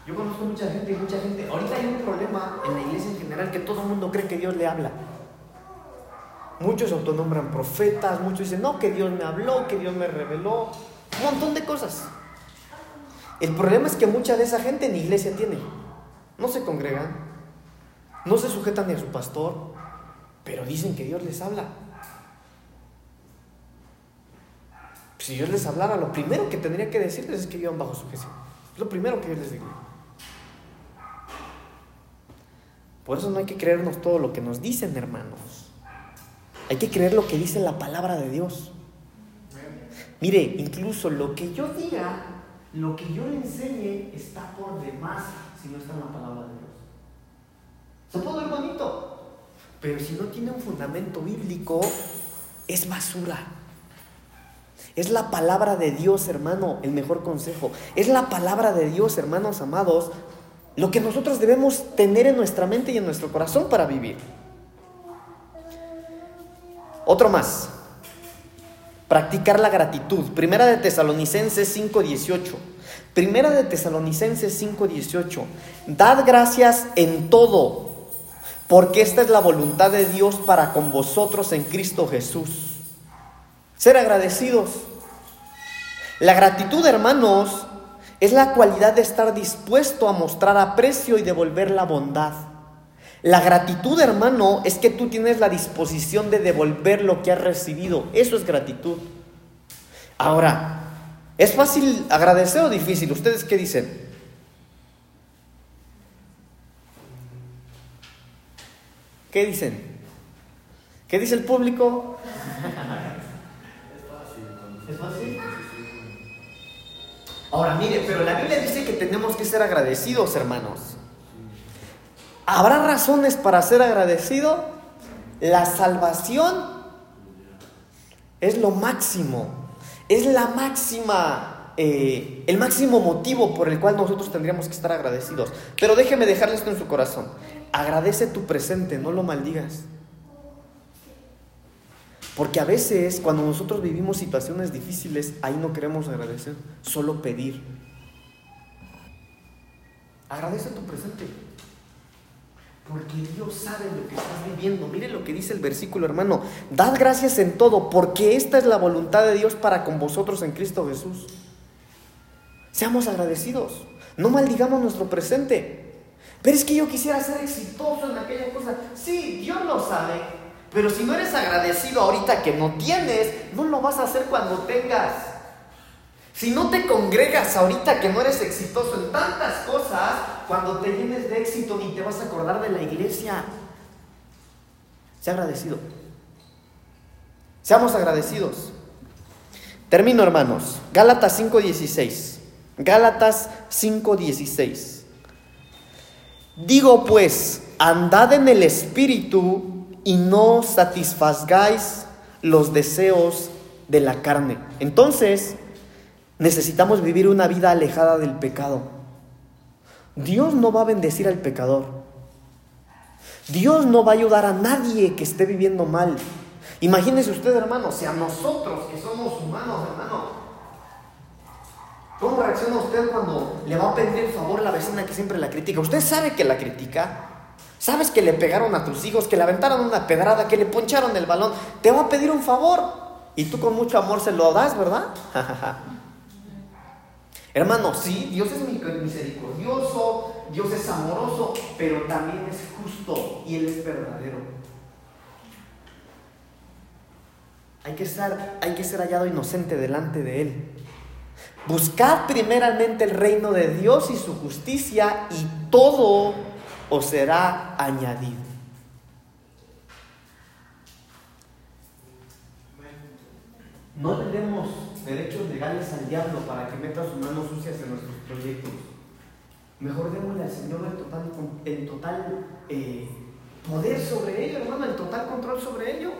yo 0.06 0.16
conozco 0.16 0.44
mucha 0.44 0.68
gente, 0.68 0.94
mucha 0.94 1.18
gente. 1.20 1.48
Ahorita 1.48 1.76
hay 1.76 1.86
un 1.86 2.02
problema 2.02 2.60
en 2.66 2.74
la 2.74 2.80
iglesia 2.80 3.12
en 3.12 3.18
general 3.18 3.50
que 3.50 3.60
todo 3.60 3.82
el 3.82 3.88
mundo 3.88 4.10
cree 4.10 4.26
que 4.26 4.36
Dios 4.36 4.56
le 4.56 4.66
habla. 4.66 4.90
Muchos 6.58 6.92
autonombran 6.92 7.50
profetas, 7.50 8.20
muchos 8.20 8.50
dicen, 8.50 8.62
no, 8.62 8.78
que 8.78 8.90
Dios 8.90 9.10
me 9.10 9.24
habló, 9.24 9.66
que 9.68 9.78
Dios 9.78 9.94
me 9.94 10.06
reveló, 10.06 10.70
un 11.18 11.24
montón 11.24 11.54
de 11.54 11.64
cosas. 11.64 12.08
El 13.40 13.54
problema 13.54 13.86
es 13.86 13.96
que 13.96 14.06
mucha 14.06 14.36
de 14.36 14.44
esa 14.44 14.60
gente 14.60 14.86
en 14.86 14.96
iglesia 14.96 15.36
tiene. 15.36 15.58
No 16.38 16.48
se 16.48 16.64
congregan, 16.64 17.21
no 18.24 18.38
se 18.38 18.48
sujetan 18.48 18.88
ni 18.88 18.94
a 18.94 18.98
su 18.98 19.06
pastor, 19.06 19.72
pero 20.44 20.64
dicen 20.64 20.94
que 20.94 21.04
Dios 21.04 21.22
les 21.22 21.40
habla. 21.40 21.64
Si 25.18 25.36
Dios 25.36 25.48
les 25.50 25.66
hablara, 25.66 25.96
lo 25.96 26.10
primero 26.10 26.48
que 26.50 26.56
tendría 26.56 26.90
que 26.90 26.98
decirles 26.98 27.42
es 27.42 27.46
que 27.46 27.56
vivan 27.56 27.78
bajo 27.78 27.94
sujeción. 27.94 28.30
Es 28.74 28.78
lo 28.80 28.88
primero 28.88 29.20
que 29.20 29.28
yo 29.28 29.34
les 29.34 29.52
digo. 29.52 29.66
Por 33.04 33.18
eso 33.18 33.30
no 33.30 33.38
hay 33.38 33.44
que 33.44 33.56
creernos 33.56 34.00
todo 34.00 34.18
lo 34.18 34.32
que 34.32 34.40
nos 34.40 34.60
dicen, 34.60 34.96
hermanos. 34.96 35.70
Hay 36.70 36.76
que 36.76 36.90
creer 36.90 37.14
lo 37.14 37.26
que 37.26 37.36
dice 37.36 37.60
la 37.60 37.78
palabra 37.78 38.16
de 38.16 38.30
Dios. 38.30 38.72
Mire, 40.20 40.42
incluso 40.58 41.10
lo 41.10 41.34
que 41.34 41.52
yo 41.52 41.68
diga, 41.74 42.24
lo 42.72 42.96
que 42.96 43.12
yo 43.12 43.26
le 43.26 43.36
enseñe, 43.36 44.12
está 44.14 44.52
por 44.56 44.80
demás 44.80 45.24
si 45.60 45.68
no 45.68 45.78
está 45.78 45.92
en 45.94 46.00
la 46.00 46.06
palabra 46.06 46.46
de 46.46 46.58
Dios. 46.58 46.71
Se 48.12 48.18
puede 48.18 48.40
ver 48.40 48.48
bonito, 48.48 49.20
pero 49.80 49.98
si 49.98 50.12
no 50.12 50.26
tiene 50.26 50.50
un 50.50 50.60
fundamento 50.60 51.20
bíblico, 51.20 51.80
es 52.68 52.86
basura. 52.86 53.38
Es 54.94 55.10
la 55.10 55.30
palabra 55.30 55.76
de 55.76 55.92
Dios, 55.92 56.28
hermano, 56.28 56.78
el 56.82 56.90
mejor 56.90 57.22
consejo. 57.22 57.70
Es 57.96 58.08
la 58.08 58.28
palabra 58.28 58.74
de 58.74 58.90
Dios, 58.90 59.16
hermanos 59.16 59.62
amados, 59.62 60.10
lo 60.76 60.90
que 60.90 61.00
nosotros 61.00 61.40
debemos 61.40 61.96
tener 61.96 62.26
en 62.26 62.36
nuestra 62.36 62.66
mente 62.66 62.92
y 62.92 62.98
en 62.98 63.06
nuestro 63.06 63.32
corazón 63.32 63.68
para 63.70 63.86
vivir. 63.86 64.18
Otro 67.06 67.30
más. 67.30 67.70
Practicar 69.08 69.58
la 69.58 69.70
gratitud. 69.70 70.32
Primera 70.32 70.66
de 70.66 70.76
Tesalonicenses 70.76 71.74
5:18. 71.74 72.56
Primera 73.14 73.50
de 73.50 73.64
Tesalonicenses 73.64 74.58
5:18. 74.58 75.44
Dad 75.86 76.24
gracias 76.26 76.86
en 76.96 77.28
todo, 77.28 77.91
porque 78.72 79.02
esta 79.02 79.20
es 79.20 79.28
la 79.28 79.40
voluntad 79.40 79.90
de 79.90 80.06
Dios 80.06 80.36
para 80.46 80.72
con 80.72 80.92
vosotros 80.92 81.52
en 81.52 81.62
Cristo 81.62 82.08
Jesús. 82.08 82.48
Ser 83.76 83.98
agradecidos. 83.98 84.70
La 86.20 86.32
gratitud, 86.32 86.86
hermanos, 86.86 87.66
es 88.18 88.32
la 88.32 88.54
cualidad 88.54 88.94
de 88.94 89.02
estar 89.02 89.34
dispuesto 89.34 90.08
a 90.08 90.14
mostrar 90.14 90.56
aprecio 90.56 91.18
y 91.18 91.22
devolver 91.22 91.70
la 91.70 91.84
bondad. 91.84 92.32
La 93.20 93.42
gratitud, 93.42 94.00
hermano, 94.00 94.62
es 94.64 94.78
que 94.78 94.88
tú 94.88 95.10
tienes 95.10 95.38
la 95.38 95.50
disposición 95.50 96.30
de 96.30 96.38
devolver 96.38 97.04
lo 97.04 97.22
que 97.22 97.30
has 97.30 97.42
recibido. 97.42 98.06
Eso 98.14 98.36
es 98.36 98.46
gratitud. 98.46 98.96
Ahora, 100.16 100.94
¿es 101.36 101.52
fácil 101.52 102.06
agradecer 102.08 102.62
o 102.62 102.70
difícil? 102.70 103.12
¿Ustedes 103.12 103.44
qué 103.44 103.58
dicen? 103.58 104.01
¿Qué 109.32 109.46
dicen? 109.46 109.82
¿Qué 111.08 111.18
dice 111.18 111.34
el 111.34 111.44
público? 111.44 112.18
¿Es 114.88 114.98
fácil? 114.98 115.40
Ahora, 117.50 117.74
mire, 117.76 118.04
pero 118.06 118.24
la 118.24 118.34
Biblia 118.38 118.60
dice 118.60 118.84
que 118.84 118.92
tenemos 118.92 119.34
que 119.34 119.46
ser 119.46 119.62
agradecidos, 119.62 120.36
hermanos. 120.36 120.96
¿Habrá 122.44 122.86
razones 122.86 123.36
para 123.36 123.62
ser 123.62 123.80
agradecido? 123.80 124.66
La 125.40 125.64
salvación 125.64 126.82
es 128.42 128.58
lo 128.58 128.70
máximo, 128.70 129.48
es 130.10 130.26
la 130.26 130.48
máxima, 130.48 131.72
eh, 131.78 132.44
el 132.46 132.58
máximo 132.58 133.00
motivo 133.00 133.54
por 133.54 133.70
el 133.70 133.80
cual 133.80 133.96
nosotros 133.96 134.30
tendríamos 134.30 134.66
que 134.66 134.74
estar 134.74 134.92
agradecidos. 134.92 135.50
Pero 135.80 135.96
déjeme 135.96 136.26
dejarle 136.26 136.56
esto 136.56 136.70
en 136.70 136.78
su 136.78 136.86
corazón. 136.86 137.28
Agradece 137.72 138.26
tu 138.26 138.44
presente, 138.44 138.98
no 138.98 139.12
lo 139.12 139.22
maldigas. 139.22 139.84
Porque 142.36 142.60
a 142.60 142.64
veces 142.64 143.20
cuando 143.20 143.42
nosotros 143.42 143.82
vivimos 143.82 144.16
situaciones 144.18 144.72
difíciles, 144.72 145.34
ahí 145.42 145.56
no 145.60 145.72
queremos 145.72 146.08
agradecer, 146.08 146.54
solo 146.82 147.20
pedir. 147.20 147.62
Agradece 150.28 150.70
tu 150.70 150.82
presente. 150.82 151.26
Porque 152.88 153.14
Dios 153.36 153.54
sabe 153.54 153.84
lo 153.84 154.08
que 154.08 154.14
estás 154.14 154.46
viviendo. 154.46 154.88
Mire 154.88 155.08
lo 155.08 155.24
que 155.24 155.32
dice 155.32 155.52
el 155.52 155.60
versículo, 155.60 156.06
hermano. 156.06 156.42
Dad 156.70 156.94
gracias 156.98 157.38
en 157.38 157.56
todo, 157.58 157.90
porque 157.90 158.36
esta 158.36 158.58
es 158.58 158.64
la 158.64 158.76
voluntad 158.76 159.24
de 159.24 159.34
Dios 159.34 159.54
para 159.54 159.84
con 159.84 159.98
vosotros 159.98 160.42
en 160.42 160.52
Cristo 160.52 160.88
Jesús. 160.88 161.26
Seamos 162.72 163.08
agradecidos. 163.08 163.84
No 164.16 164.30
maldigamos 164.30 164.80
nuestro 164.80 165.08
presente. 165.08 165.81
Pero 166.42 166.56
es 166.56 166.64
que 166.64 166.74
yo 166.74 166.88
quisiera 166.88 167.22
ser 167.22 167.40
exitoso 167.40 168.10
en 168.10 168.18
aquella 168.18 168.52
cosa. 168.52 168.74
Sí, 168.94 169.38
Dios 169.42 169.64
lo 169.64 169.80
sabe. 169.80 170.20
Pero 170.72 170.90
si 170.90 171.04
no 171.04 171.14
eres 171.14 171.32
agradecido 171.34 172.00
ahorita 172.00 172.42
que 172.42 172.54
no 172.54 172.74
tienes, 172.74 173.54
no 173.54 173.64
lo 173.64 173.80
vas 173.80 173.98
a 173.98 174.04
hacer 174.04 174.24
cuando 174.24 174.58
tengas. 174.60 175.12
Si 176.34 176.50
no 176.50 176.70
te 176.70 176.86
congregas 176.86 177.56
ahorita 177.56 178.00
que 178.00 178.08
no 178.08 178.20
eres 178.20 178.40
exitoso 178.40 178.94
en 179.04 179.12
tantas 179.12 179.66
cosas, 179.66 180.12
cuando 180.48 180.78
te 180.78 180.88
llenes 180.88 181.28
de 181.28 181.40
éxito 181.40 181.76
ni 181.76 181.94
te 181.94 182.02
vas 182.02 182.20
a 182.20 182.24
acordar 182.24 182.60
de 182.60 182.70
la 182.70 182.82
iglesia. 182.82 183.44
Sea 185.20 185.34
agradecido. 185.34 185.78
Seamos 187.62 187.94
agradecidos. 187.94 188.72
Termino, 189.88 190.22
hermanos. 190.22 190.78
Gálatas 190.92 191.38
5:16. 191.38 192.38
Gálatas 192.78 193.48
5:16. 193.70 195.01
Digo 196.56 197.04
pues, 197.04 197.62
andad 197.78 198.32
en 198.32 198.48
el 198.48 198.62
espíritu 198.62 199.86
y 200.04 200.16
no 200.16 200.62
satisfagáis 200.62 202.06
los 202.42 202.72
deseos 202.72 203.50
de 203.88 204.00
la 204.00 204.22
carne. 204.22 204.58
Entonces, 204.80 205.56
necesitamos 206.38 207.02
vivir 207.02 207.28
una 207.28 207.48
vida 207.48 207.70
alejada 207.70 208.18
del 208.18 208.34
pecado. 208.34 208.82
Dios 210.14 210.54
no 210.54 210.72
va 210.72 210.82
a 210.82 210.84
bendecir 210.84 211.26
al 211.26 211.38
pecador. 211.38 212.02
Dios 213.48 213.86
no 213.86 214.04
va 214.04 214.12
a 214.12 214.14
ayudar 214.14 214.44
a 214.44 214.52
nadie 214.52 215.14
que 215.14 215.24
esté 215.24 215.46
viviendo 215.46 215.86
mal. 215.86 216.16
Imagínese 216.80 217.30
usted, 217.30 217.54
hermano, 217.54 217.92
si 217.92 218.04
a 218.04 218.12
nosotros 218.12 218.90
que 218.90 219.00
somos 219.00 219.40
humanos, 219.40 219.88
hermano, 219.88 220.41
¿cómo 222.22 222.40
reacciona 222.40 222.76
usted 222.76 223.10
cuando 223.10 223.62
le 223.66 223.76
va 223.76 223.90
a 223.90 223.94
pedir 223.96 224.24
el 224.24 224.32
favor 224.32 224.60
a 224.60 224.62
la 224.62 224.70
vecina 224.70 225.04
que 225.04 225.12
siempre 225.12 225.38
la 225.38 225.50
critica? 225.50 225.80
¿Usted 225.80 226.00
sabe 226.00 226.34
que 226.34 226.44
la 226.44 226.56
critica? 226.56 227.28
Sabes 227.80 228.12
que 228.12 228.22
le 228.22 228.32
pegaron 228.32 228.72
a 228.76 228.84
tus 228.84 229.04
hijos, 229.04 229.26
que 229.26 229.36
le 229.36 229.42
aventaron 229.42 229.84
una 229.84 230.06
pedrada, 230.06 230.46
que 230.46 230.56
le 230.56 230.66
poncharon 230.66 231.16
el 231.16 231.26
balón. 231.26 231.52
Te 231.82 231.90
va 231.90 232.02
a 232.02 232.08
pedir 232.08 232.30
un 232.30 232.40
favor. 232.40 232.80
Y 233.34 233.46
tú 233.46 233.58
con 233.58 233.74
mucho 233.74 233.98
amor 233.98 234.20
se 234.20 234.30
lo 234.30 234.52
das, 234.52 234.78
¿verdad? 234.78 235.06
Hermano, 237.54 237.92
sí, 237.92 238.28
Dios 238.32 238.48
es 238.52 238.68
misericordioso, 239.02 240.44
Dios 240.52 240.72
es 240.72 240.88
amoroso, 240.88 241.54
pero 241.76 242.02
también 242.02 242.46
es 242.48 242.58
justo 242.80 243.42
y 243.46 243.56
Él 243.56 243.66
es 243.66 243.84
verdadero. 243.84 244.38
Hay 247.84 247.94
que, 247.94 248.04
estar, 248.04 248.58
hay 248.60 248.74
que 248.76 248.84
ser 248.84 249.00
hallado 249.00 249.26
inocente 249.26 249.76
delante 249.76 250.22
de 250.22 250.42
Él. 250.42 250.71
Buscad 251.66 252.26
primeramente 252.26 253.04
el 253.04 253.10
reino 253.10 253.52
de 253.52 253.74
Dios 253.76 254.10
y 254.10 254.16
su 254.16 254.34
justicia 254.40 255.28
y 255.30 255.70
todo 255.70 256.34
os 256.90 257.06
será 257.06 257.76
añadido. 257.78 258.42
No 263.96 264.18
le 264.18 264.24
demos 264.32 264.68
derechos 265.04 265.48
legales 265.48 265.92
al 265.92 266.08
diablo 266.08 266.40
para 266.40 266.68
que 266.68 266.76
meta 266.76 267.04
sus 267.04 267.16
manos 267.24 267.48
sucias 267.48 267.76
en 267.82 267.90
nuestros 267.90 268.16
proyectos. 268.26 268.72
Mejor 269.78 270.12
démosle 270.12 270.44
al 270.44 270.50
Señor 270.50 270.84
el 270.84 270.96
total, 270.96 271.32
el 271.64 271.86
total 271.86 272.46
eh, 272.68 273.08
poder 273.68 274.00
sobre 274.00 274.44
ello, 274.44 274.58
hermano, 274.58 274.84
el 274.86 274.96
total 274.96 275.28
control 275.28 275.60
sobre 275.60 275.98
ello. 275.98 276.10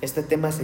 Este 0.00 0.22
tema 0.22 0.48
es 0.48 0.60